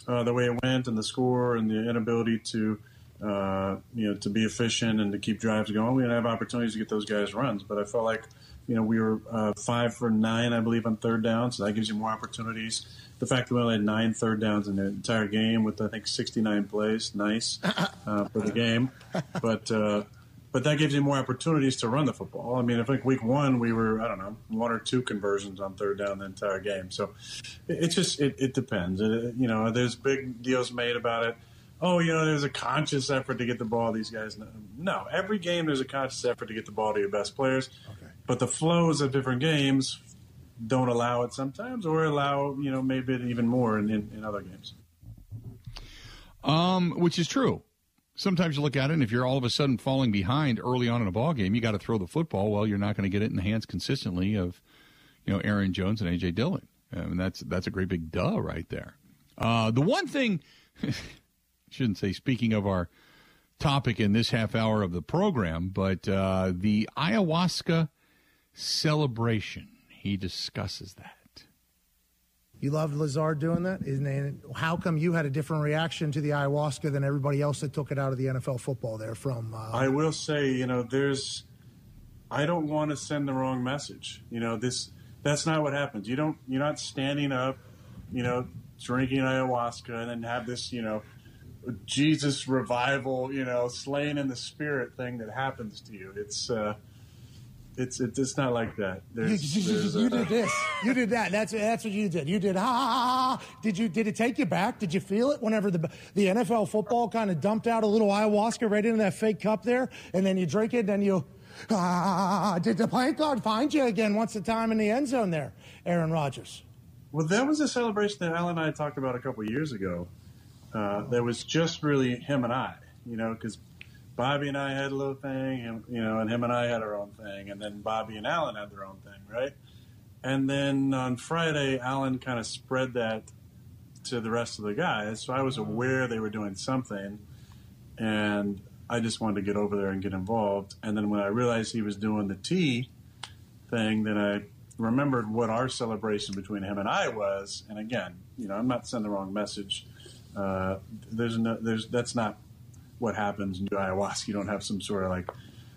[0.07, 2.79] uh, the way it went and the score and the inability to,
[3.23, 6.73] uh, you know, to be efficient and to keep drives going, we didn't have opportunities
[6.73, 7.63] to get those guys runs.
[7.63, 8.23] But I felt like,
[8.67, 11.73] you know, we were uh, five for nine, I believe, on third down, so that
[11.73, 12.85] gives you more opportunities.
[13.19, 15.87] The fact that we only had nine third downs in the entire game with I
[15.87, 18.91] think 69 plays, nice uh, for the game,
[19.41, 20.03] but uh,
[20.55, 22.55] but that gives you more opportunities to run the football.
[22.55, 25.59] I mean, I think week one we were I don't know one or two conversions
[25.59, 27.13] on third down the entire game, so
[27.67, 29.01] it, it's just it, it depends.
[29.01, 31.35] It, you know, there's big deals made about it.
[31.81, 33.91] Oh, you know, there's a conscious effort to get the ball.
[33.91, 34.39] These guys,
[34.77, 35.05] no.
[35.11, 37.69] Every game, there's a conscious effort to get the ball to your best players.
[37.89, 38.13] Okay.
[38.25, 39.99] But the flows of different games
[40.65, 44.39] don't allow it sometimes, or allow you know maybe even more in, in, in other
[44.39, 44.73] games.
[46.45, 47.61] Um, which is true.
[48.15, 50.87] Sometimes you look at it, and if you're all of a sudden falling behind early
[50.87, 52.51] on in a ball game, you got to throw the football.
[52.51, 54.61] Well, you're not going to get it in the hands consistently of,
[55.25, 56.67] you know, Aaron Jones and AJ Dillon.
[56.95, 58.95] I mean, that's that's a great big duh right there.
[59.37, 60.39] Uh, the one thing,
[61.69, 62.13] shouldn't say.
[62.13, 62.89] Speaking of our
[63.59, 67.89] topic in this half hour of the program, but uh, the ayahuasca
[68.53, 69.69] celebration.
[69.89, 71.15] He discusses that.
[72.65, 73.81] You loved Lazard doing that?
[73.83, 74.33] It?
[74.55, 77.91] How come you had a different reaction to the ayahuasca than everybody else that took
[77.91, 79.53] it out of the NFL football there from?
[79.53, 81.43] Uh, I will say, you know, there's.
[82.31, 84.23] I don't want to send the wrong message.
[84.31, 84.89] You know, this
[85.21, 86.09] that's not what happens.
[86.09, 86.37] You don't.
[86.47, 87.59] You're not standing up,
[88.11, 88.47] you know,
[88.81, 91.03] drinking ayahuasca and then have this, you know,
[91.85, 96.13] Jesus revival, you know, slain in the spirit thing that happens to you.
[96.17, 96.49] It's.
[96.49, 96.73] uh
[97.77, 99.01] it's it's not like that.
[99.13, 100.65] There's, you, you, there's, you did this.
[100.83, 101.31] You did that.
[101.31, 102.29] That's that's what you did.
[102.29, 103.37] You did ha ha ha.
[103.37, 103.59] ha.
[103.61, 104.79] Did you did it take you back?
[104.79, 108.07] Did you feel it whenever the the NFL football kind of dumped out a little
[108.07, 111.25] ayahuasca right into that fake cup there, and then you drink it, and you
[111.69, 112.59] ah.
[112.61, 115.53] Did the plant God find you again once the time in the end zone there,
[115.85, 116.63] Aaron Rodgers?
[117.11, 119.71] Well, that was a celebration that Alan and I talked about a couple of years
[119.71, 120.07] ago.
[120.73, 122.73] Uh, that was just really him and I,
[123.05, 123.57] you know, because
[124.15, 126.81] Bobby and I had a little thing, and, you know, and him and I had
[126.81, 129.53] our own thing, and then Bobby and Alan had their own thing, right?
[130.23, 133.23] And then on Friday, Alan kind of spread that
[134.05, 137.19] to the rest of the guys, so I was aware they were doing something,
[137.97, 140.75] and I just wanted to get over there and get involved.
[140.83, 142.89] And then when I realized he was doing the tea
[143.69, 144.43] thing, then I
[144.77, 147.63] remembered what our celebration between him and I was.
[147.69, 149.87] And again, you know, I'm not sending the wrong message.
[150.35, 150.77] Uh,
[151.11, 152.37] there's no, there's that's not
[152.99, 154.27] what happens in ayahuasca.
[154.27, 155.29] You don't have some sort of like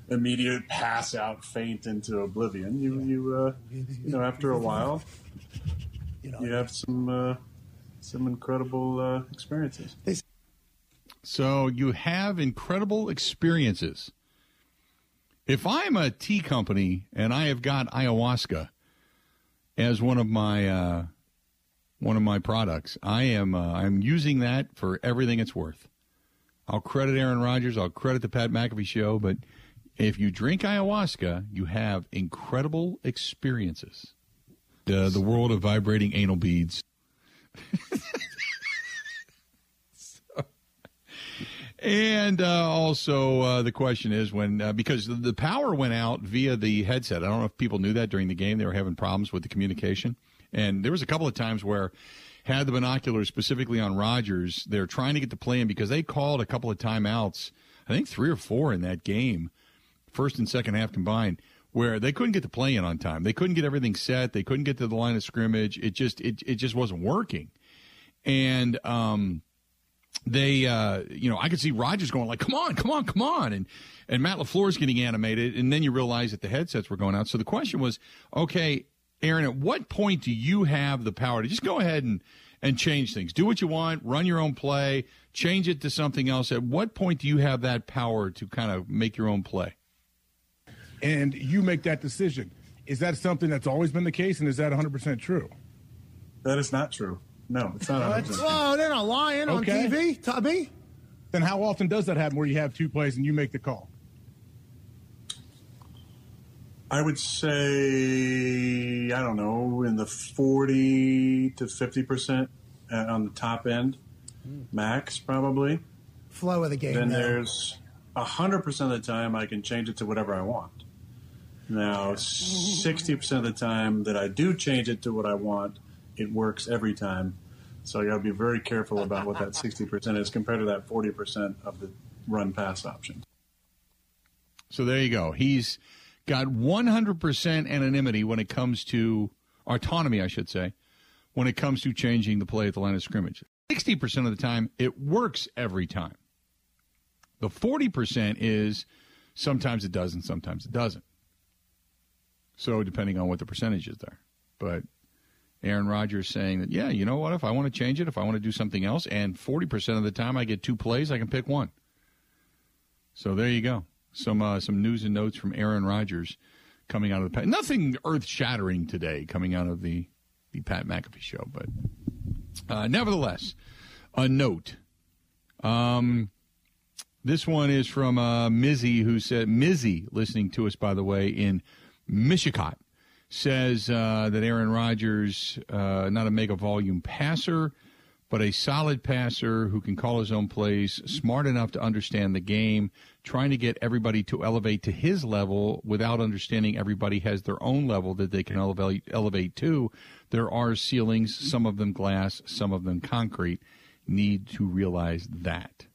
[0.09, 2.81] immediate pass out faint into oblivion.
[2.81, 5.02] You you uh, you know after a while
[6.28, 7.37] You know, you have some uh,
[8.00, 9.96] some incredible uh, experiences.
[11.22, 14.12] So you have incredible experiences.
[15.46, 18.68] If I'm a tea company and I have got ayahuasca
[19.78, 21.07] as one of my uh,
[21.98, 25.88] one of my products, I am uh, I'm using that for everything it's worth.
[26.68, 27.78] I'll credit Aaron Rodgers.
[27.78, 29.18] I'll credit the Pat McAfee show.
[29.18, 29.38] But
[29.96, 34.14] if you drink ayahuasca, you have incredible experiences.
[34.85, 36.83] The the world of vibrating anal beads.
[41.81, 46.57] And uh, also, uh, the question is when uh, because the power went out via
[46.57, 47.22] the headset.
[47.22, 48.59] I don't know if people knew that during the game.
[48.59, 50.16] They were having problems with the communication,
[50.52, 51.92] and there was a couple of times where
[52.48, 54.64] had the binoculars specifically on Rodgers.
[54.68, 57.50] They're trying to get the play in because they called a couple of timeouts.
[57.88, 59.50] I think three or four in that game,
[60.12, 61.40] first and second half combined,
[61.72, 63.22] where they couldn't get the play in on time.
[63.22, 64.32] They couldn't get everything set.
[64.32, 65.78] They couldn't get to the line of scrimmage.
[65.78, 67.50] It just it it just wasn't working,
[68.24, 69.42] and um
[70.26, 73.22] they uh you know i could see rodgers going like come on come on come
[73.22, 73.66] on and
[74.08, 77.28] and matt LaFleur's getting animated and then you realize that the headsets were going out
[77.28, 77.98] so the question was
[78.37, 78.84] okay
[79.22, 82.22] aaron at what point do you have the power to just go ahead and
[82.62, 86.28] and change things do what you want run your own play change it to something
[86.28, 89.42] else at what point do you have that power to kind of make your own
[89.42, 89.74] play
[91.02, 92.50] and you make that decision.
[92.87, 95.48] Is that something that's always been the case, and is that 100% true?
[96.42, 97.20] That is not true.
[97.48, 98.24] No, it's not.
[98.24, 98.38] 100%.
[98.40, 99.85] Oh, they're not lying Okay.
[99.85, 100.70] on TV, Tubby.
[101.31, 103.59] Then how often does that happen where you have two plays and you make the
[103.59, 103.90] call?
[106.90, 112.48] I would say I don't know in the forty to fifty percent
[112.90, 113.98] uh, on the top end,
[114.72, 115.81] max probably.
[116.31, 116.94] Flow of the game.
[116.94, 117.35] Then there.
[117.35, 117.79] there's
[118.16, 120.72] hundred percent of the time I can change it to whatever I want.
[121.68, 125.79] Now sixty percent of the time that I do change it to what I want,
[126.16, 127.37] it works every time.
[127.85, 130.66] So I got to be very careful about what that sixty percent is compared to
[130.66, 131.90] that forty percent of the
[132.27, 133.24] run pass option.
[134.70, 135.33] So there you go.
[135.33, 135.79] He's
[136.28, 139.30] got 100% anonymity when it comes to
[139.66, 140.74] autonomy, I should say,
[141.34, 143.42] when it comes to changing the play at the line of scrimmage.
[143.70, 146.14] 60% of the time, it works every time.
[147.40, 148.87] The 40% is
[149.35, 151.04] sometimes it does and sometimes it doesn't.
[152.56, 154.18] So depending on what the percentage is there.
[154.58, 154.83] But
[155.62, 157.33] Aaron Rodgers saying that, yeah, you know what?
[157.33, 159.96] If I want to change it, if I want to do something else, and 40%
[159.96, 161.70] of the time I get two plays, I can pick one.
[163.14, 163.85] So there you go.
[164.19, 166.37] Some uh, some news and notes from Aaron Rodgers
[166.88, 167.46] coming out of the Pat.
[167.46, 170.08] Nothing earth shattering today coming out of the
[170.50, 171.66] the Pat McAfee show, but
[172.69, 173.54] uh, nevertheless,
[174.16, 174.75] a note.
[175.62, 176.31] Um,
[177.25, 181.29] this one is from uh, Mizzy, who said Mizzy, listening to us by the way
[181.29, 181.62] in
[182.08, 182.75] Michigan,
[183.29, 187.73] says uh, that Aaron Rodgers uh, not a mega volume passer,
[188.31, 192.40] but a solid passer who can call his own plays, smart enough to understand the
[192.40, 192.90] game,
[193.24, 197.87] trying to get everybody to elevate to his level without understanding everybody has their own
[197.87, 199.90] level that they can elevate elevate to.
[200.31, 203.62] There are ceilings, some of them glass, some of them concrete.
[204.06, 205.87] Need to realize that.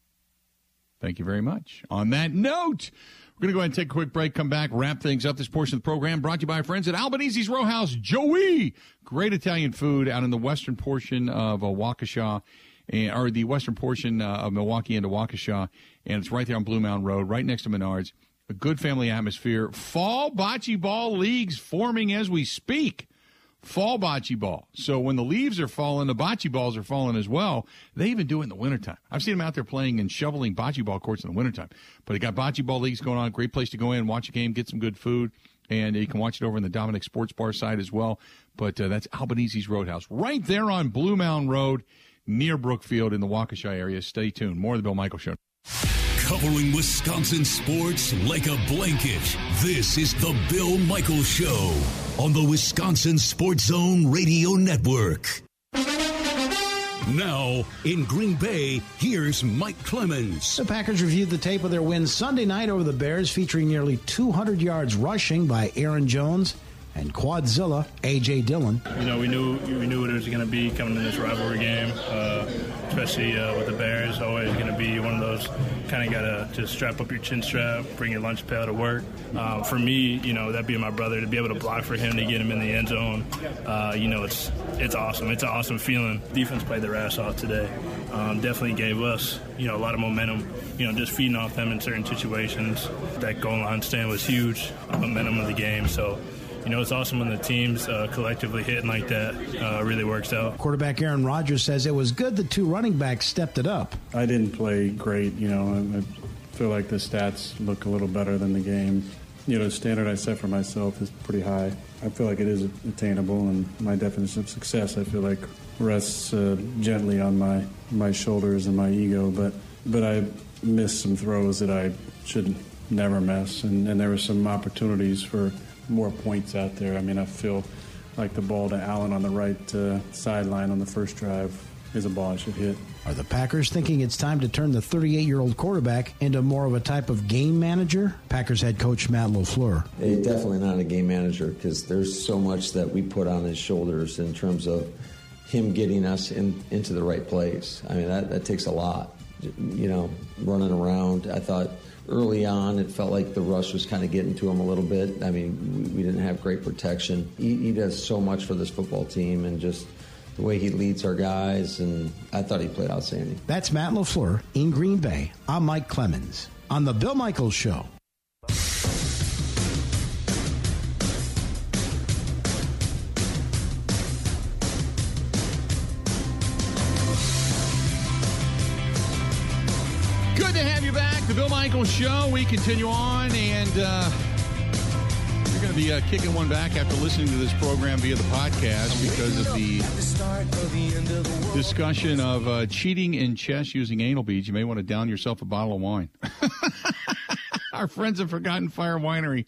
[1.03, 1.83] Thank you very much.
[1.89, 2.89] On that note,
[3.35, 5.35] we're going to go ahead and take a quick break, come back, wrap things up.
[5.35, 7.91] This portion of the program brought to you by our friends at Albanese's Roadhouse.
[7.91, 8.73] Joey!
[9.03, 12.41] Great Italian food out in the western portion of uh, Waukesha,
[12.87, 15.67] and, or the western portion uh, of Milwaukee into Waukesha,
[16.05, 18.13] and it's right there on Bluemound Road, right next to Menards.
[18.49, 19.71] A good family atmosphere.
[19.73, 23.09] Fall bocce ball leagues forming as we speak
[23.63, 24.67] fall bocce ball.
[24.73, 27.65] So when the leaves are falling, the bocce balls are falling as well.
[27.95, 28.97] They even do it in the wintertime.
[29.09, 31.69] I've seen them out there playing and shoveling bocce ball courts in the wintertime.
[32.05, 33.31] But they got bocce ball leagues going on.
[33.31, 35.31] Great place to go in, watch a game, get some good food.
[35.69, 38.19] And you can watch it over in the Dominic Sports Bar side as well.
[38.55, 41.83] But uh, that's Albanese's Roadhouse, right there on Bluemound Road
[42.27, 44.01] near Brookfield in the Waukesha area.
[44.01, 44.57] Stay tuned.
[44.57, 45.35] More of the Bill Michael Show.
[46.33, 49.21] Covering Wisconsin sports like a blanket.
[49.61, 51.79] This is the Bill Michael Show
[52.17, 55.43] on the Wisconsin Sports Zone Radio Network.
[57.09, 60.57] Now, in Green Bay, here's Mike Clemens.
[60.57, 63.97] The Packers reviewed the tape of their win Sunday night over the Bears, featuring nearly
[63.97, 66.55] 200 yards rushing by Aaron Jones
[66.95, 68.81] and Quadzilla AJ Dillon.
[68.99, 71.17] You know, we knew we knew what it was going to be coming in this
[71.17, 72.47] rivalry game, uh,
[72.87, 74.19] especially uh, with the Bears.
[74.19, 75.47] Always going to be one of those
[75.87, 78.73] kind of got to just strap up your chin strap, bring your lunch pail to
[78.73, 79.03] work.
[79.35, 81.95] Um, for me, you know, that being my brother, to be able to block for
[81.95, 83.25] him to get him in the end zone,
[83.65, 85.31] uh, you know, it's it's awesome.
[85.31, 86.21] It's an awesome feeling.
[86.33, 87.69] Defense played their ass off today.
[88.11, 90.47] Um, definitely gave us, you know, a lot of momentum.
[90.77, 92.87] You know, just feeding off them in certain situations.
[93.19, 94.71] That goal line stand was huge.
[94.91, 95.87] Momentum of the game.
[95.87, 96.19] So
[96.63, 100.31] you know, it's awesome when the teams uh, collectively hitting like that uh, really works
[100.33, 100.57] out.
[100.57, 103.95] Quarterback Aaron Rodgers says it was good the two running backs stepped it up.
[104.13, 105.33] I didn't play great.
[105.33, 106.01] You know, I, I
[106.55, 109.09] feel like the stats look a little better than the game.
[109.45, 111.73] You know, the standard I set for myself is pretty high.
[112.01, 115.39] I feel like it is attainable, and my definition of success, I feel like,
[115.79, 119.31] rests uh, gently on my my shoulders and my ego.
[119.31, 119.53] But
[119.85, 120.23] but I
[120.61, 121.91] missed some throws that I
[122.23, 122.55] should
[122.89, 125.51] never miss, and, and there were some opportunities for
[125.89, 126.97] more points out there.
[126.97, 127.63] I mean, I feel
[128.17, 131.51] like the ball to Allen on the right uh, sideline on the first drive
[131.93, 132.75] is a ball I should hit.
[133.05, 136.65] Are the Packers thinking it's time to turn the 38 year old quarterback into more
[136.65, 138.15] of a type of game manager?
[138.29, 139.87] Packers head coach Matt LaFleur.
[139.99, 143.57] Hey, definitely not a game manager because there's so much that we put on his
[143.57, 144.89] shoulders in terms of
[145.47, 147.83] him getting us in, into the right place.
[147.89, 149.15] I mean, that, that takes a lot.
[149.57, 151.29] You know, running around.
[151.31, 151.69] I thought
[152.09, 154.83] early on, it felt like the rush was kind of getting to him a little
[154.83, 155.23] bit.
[155.23, 157.29] I mean, we, didn't have great protection.
[157.37, 159.87] He, he, does so much for this football team and just
[160.35, 163.39] the way he leads our guys, and I thought he played outstanding.
[163.47, 165.31] That's Matt LaFleur in Green Bay.
[165.47, 167.85] I'm Mike Clemens on The Bill Michaels Show.
[181.73, 182.29] Michaels Show.
[182.31, 184.11] We continue on, and uh,
[185.49, 188.21] you're going to be uh, kicking one back after listening to this program via the
[188.25, 189.79] podcast because of the
[191.57, 194.47] discussion of uh, cheating in chess using anal beads.
[194.47, 196.09] You may want to down yourself a bottle of wine.
[197.73, 199.47] Our friends at Forgotten Fire Winery,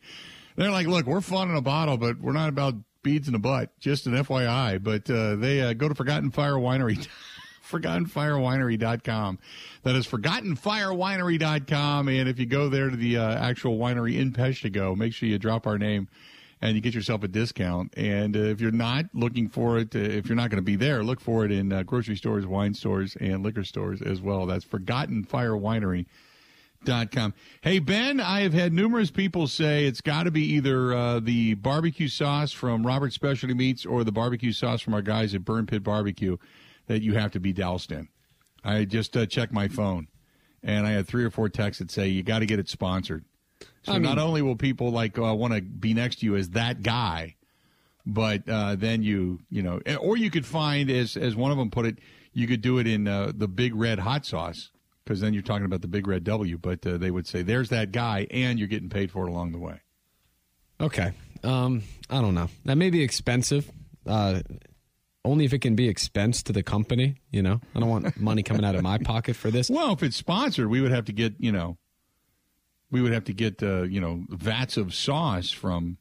[0.55, 2.73] they're like, look, we're fun in a bottle, but we're not about
[3.03, 3.69] beads in a butt.
[3.79, 4.81] Just an FYI.
[4.81, 7.07] But uh, they uh, go to Forgotten Fire Winery.
[7.65, 9.39] ForgottenFireWinery.com.
[9.83, 12.07] That is ForgottenFireWinery.com.
[12.07, 15.37] And if you go there to the uh, actual winery in Peshtigo, make sure you
[15.37, 16.07] drop our name
[16.61, 17.93] and you get yourself a discount.
[17.97, 20.75] And uh, if you're not looking for it, uh, if you're not going to be
[20.75, 24.45] there, look for it in uh, grocery stores, wine stores, and liquor stores as well.
[24.45, 27.33] That's ForgottenFireWinery.com.
[27.61, 31.55] Hey, Ben, I have had numerous people say it's got to be either uh, the
[31.55, 35.65] barbecue sauce from Robert Specialty Meats or the barbecue sauce from our guys at Burn
[35.65, 36.37] Pit Barbecue
[36.87, 38.07] that you have to be doused in.
[38.63, 40.07] I just uh, checked my phone,
[40.63, 43.25] and I had three or four texts that say you got to get it sponsored.
[43.83, 46.35] So I mean- not only will people like uh, want to be next to you
[46.35, 47.35] as that guy,
[48.05, 51.71] but uh, then you you know, or you could find as as one of them
[51.71, 51.99] put it,
[52.33, 54.71] you could do it in uh, the big red hot sauce
[55.03, 56.57] because then you're talking about the big red W.
[56.57, 59.51] But uh, they would say there's that guy, and you're getting paid for it along
[59.51, 59.81] the way.
[60.81, 61.13] Okay.
[61.43, 62.49] Um, I don't know.
[62.65, 63.71] That may be expensive.
[65.25, 67.59] Only if it can be expense to the company, you know.
[67.75, 69.69] I don't want money coming out of my pocket for this.
[69.69, 71.77] Well, if it's sponsored, we would have to get you know,
[72.91, 75.97] we would have to get uh, you know vats of sauce from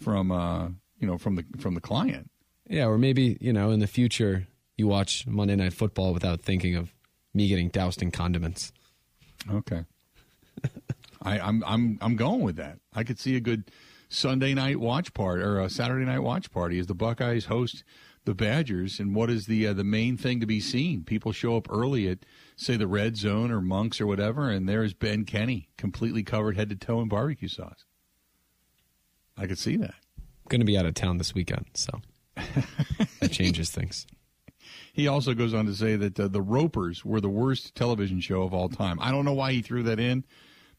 [0.00, 0.68] from uh,
[1.00, 2.30] you know from the from the client.
[2.68, 4.46] Yeah, or maybe, you know, in the future
[4.76, 6.94] you watch Monday Night Football without thinking of
[7.34, 8.72] me getting doused in condiments.
[9.50, 9.84] Okay.
[11.22, 12.78] I, I'm I'm I'm going with that.
[12.94, 13.70] I could see a good
[14.08, 17.84] Sunday night watch party or a Saturday night watch party as the Buckeyes host
[18.24, 19.00] the Badgers.
[19.00, 21.04] And what is the uh, the main thing to be seen?
[21.04, 22.18] People show up early at
[22.56, 26.68] say the Red Zone or Monks or whatever, and there's Ben Kenny completely covered head
[26.70, 27.84] to toe in barbecue sauce.
[29.36, 29.94] I could see that.
[30.16, 32.00] I'm going to be out of town this weekend, so
[33.20, 34.06] that changes things.
[34.92, 38.42] He also goes on to say that uh, the Ropers were the worst television show
[38.42, 38.98] of all time.
[39.00, 40.24] I don't know why he threw that in,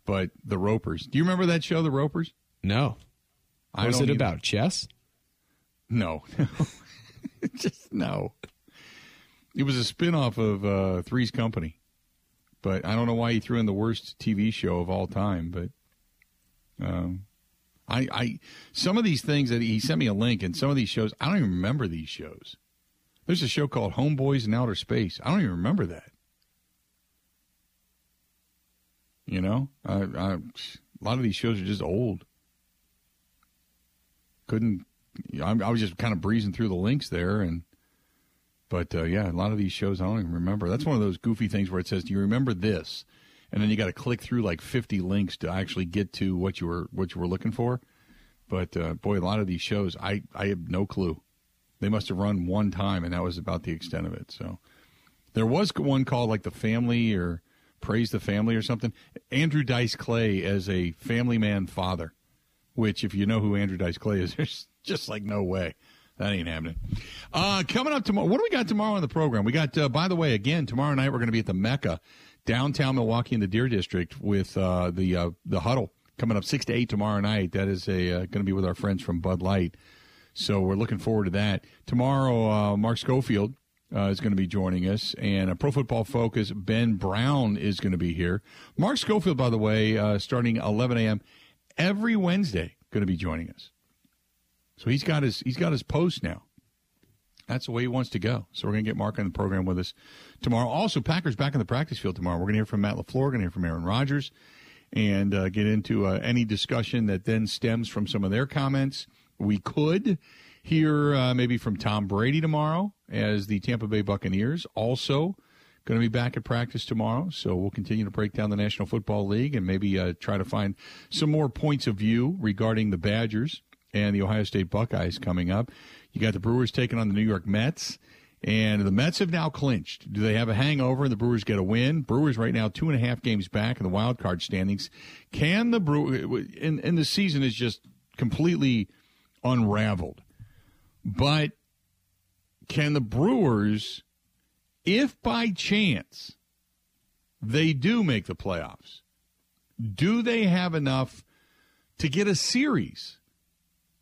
[0.06, 1.08] but the Ropers.
[1.08, 2.34] Do you remember that show, The Ropers?
[2.62, 2.98] No.
[3.74, 4.14] I What was it either.
[4.14, 4.42] about?
[4.42, 4.88] Chess?
[5.90, 6.24] No.
[7.56, 8.34] Just no.
[9.56, 11.78] It was a spin-off of uh, Three's Company.
[12.62, 15.50] But I don't know why he threw in the worst TV show of all time,
[15.50, 15.70] but
[16.86, 17.26] um
[17.88, 18.40] I I
[18.74, 21.14] some of these things that he sent me a link and some of these shows
[21.22, 22.58] I don't even remember these shows.
[23.26, 25.20] There's a show called Homeboys in Outer Space.
[25.24, 26.12] I don't even remember that.
[29.26, 30.40] You know, I, I, a
[31.02, 32.26] lot of these shows are just old.
[34.50, 34.86] Couldn't
[35.42, 37.64] I, I was just kind of breezing through the links there, and
[38.68, 40.68] but uh, yeah, a lot of these shows I don't even remember.
[40.68, 43.06] That's one of those goofy things where it says, "Do you remember this?"
[43.52, 46.62] and then you got to click through like 50 links to actually get to what
[46.62, 47.82] you were what you were looking for.
[48.48, 51.22] But uh, boy, a lot of these shows, I I have no clue.
[51.80, 54.32] They must have run one time, and that was about the extent of it.
[54.32, 54.60] So
[55.34, 57.42] there was one called like the Family or
[57.80, 58.94] Praise the Family or something.
[59.32, 62.14] Andrew Dice Clay as a family man father,
[62.80, 65.76] which if you know who Andrew Dice Clay is, there's just like no way.
[66.18, 66.76] That ain't happening.
[67.32, 69.46] Uh, coming up tomorrow, what do we got tomorrow on the program?
[69.46, 71.54] We got, uh, by the way, again, tomorrow night we're going to be at the
[71.54, 72.02] Mecca,
[72.46, 76.66] downtown Milwaukee in the Deer District with uh, the uh, the huddle coming up 6
[76.66, 77.54] to 8 tomorrow night.
[77.54, 79.76] That is a uh, going to be with our friends from Bud Light.
[80.34, 81.64] So we're looking forward to that.
[81.86, 83.54] Tomorrow, uh, Mark Schofield
[83.92, 87.98] is going to be joining us, and Pro Football Focus, Ben Brown is going to
[87.98, 88.42] be here.
[88.78, 91.22] Mark Schofield, by the way, starting 11 a.m.
[91.80, 93.72] every Wednesday, going to be joining us.
[94.78, 96.44] So he's got his he's got his post now.
[97.48, 98.46] That's the way he wants to go.
[98.52, 99.96] So we're going to get Mark on the program with us
[100.40, 100.70] tomorrow.
[100.70, 102.38] Also, Packers back in the practice field tomorrow.
[102.38, 104.32] We're going to hear from Matt LaFleur, going to hear from Aaron Rodgers,
[104.94, 109.08] and uh, get into uh, any discussion that then stems from some of their comments.
[109.40, 110.20] We could
[110.62, 115.36] hear uh, maybe from Tom Brady tomorrow as the Tampa Bay Buccaneers also
[115.90, 117.30] going to be back at practice tomorrow.
[117.32, 120.46] So we'll continue to break down the National Football League and maybe uh, try to
[120.46, 120.76] find
[121.10, 125.72] some more points of view regarding the Badgers and the Ohio State Buckeyes coming up.
[126.12, 127.98] You got the Brewers taking on the New York Mets.
[128.44, 130.14] And the Mets have now clinched.
[130.14, 132.04] Do they have a hangover and the Brewers get a win?
[132.04, 134.92] Brewers right now two and a half games back in the wild card standings.
[135.34, 137.82] Can the Brew and, and the season is just
[138.16, 138.88] completely
[139.44, 140.22] unraveled.
[141.04, 141.52] But
[142.68, 144.04] can the Brewers,
[144.90, 146.36] if by chance
[147.42, 149.02] they do make the playoffs,
[149.80, 151.24] do they have enough
[152.00, 153.18] to get a series?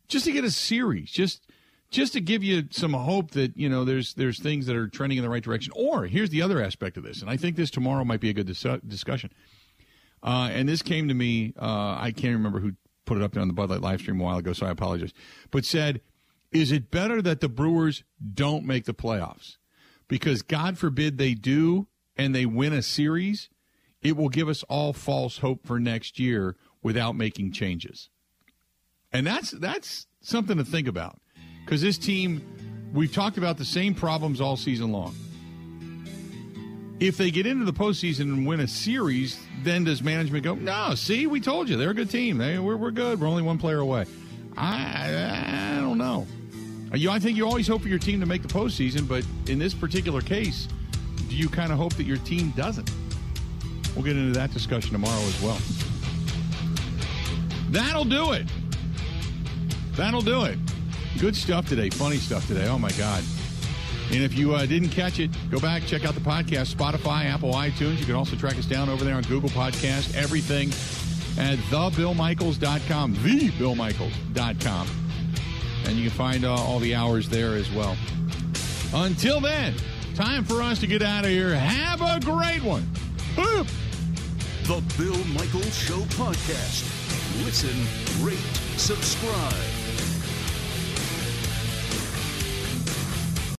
[0.08, 1.46] Just to get a series, just
[1.90, 5.18] just to give you some hope that you know there's there's things that are trending
[5.18, 5.74] in the right direction.
[5.76, 8.32] Or here's the other aspect of this, and I think this tomorrow might be a
[8.32, 9.30] good dis- discussion.
[10.22, 11.52] Uh, and this came to me.
[11.60, 12.72] Uh, I can't remember who
[13.04, 14.70] put it up there on the Bud Light live stream a while ago, so I
[14.70, 15.12] apologize.
[15.50, 16.00] But said,
[16.50, 18.02] is it better that the Brewers
[18.34, 19.58] don't make the playoffs?
[20.08, 21.86] Because God forbid they do
[22.16, 23.48] and they win a series,
[24.02, 28.08] it will give us all false hope for next year without making changes.
[29.12, 31.20] And that's that's something to think about.
[31.64, 35.14] Because this team, we've talked about the same problems all season long.
[37.00, 40.94] If they get into the postseason and win a series, then does management go, no,
[40.96, 42.38] see, we told you, they're a good team.
[42.38, 43.20] They, we're, we're good.
[43.20, 44.06] We're only one player away.
[44.56, 46.26] I, I don't know.
[46.94, 49.58] You, I think you always hope for your team to make the postseason, but in
[49.58, 50.68] this particular case,
[51.28, 52.90] do you kind of hope that your team doesn't?
[53.94, 55.58] We'll get into that discussion tomorrow as well.
[57.70, 58.46] That'll do it.
[59.96, 60.58] That'll do it.
[61.18, 61.90] Good stuff today.
[61.90, 62.68] Funny stuff today.
[62.68, 63.22] Oh, my God.
[64.10, 67.52] And if you uh, didn't catch it, go back, check out the podcast, Spotify, Apple,
[67.52, 67.98] iTunes.
[67.98, 70.68] You can also track us down over there on Google Podcast, everything
[71.38, 75.07] at thebillmichaels.com, thebillmichaels.com.
[75.88, 77.96] And you can find uh, all the hours there as well.
[78.94, 79.74] Until then,
[80.14, 81.54] time for us to get out of here.
[81.54, 82.86] Have a great one.
[83.36, 86.84] The Bill Michaels Show podcast.
[87.42, 87.74] Listen,
[88.24, 88.38] rate,
[88.76, 89.77] subscribe.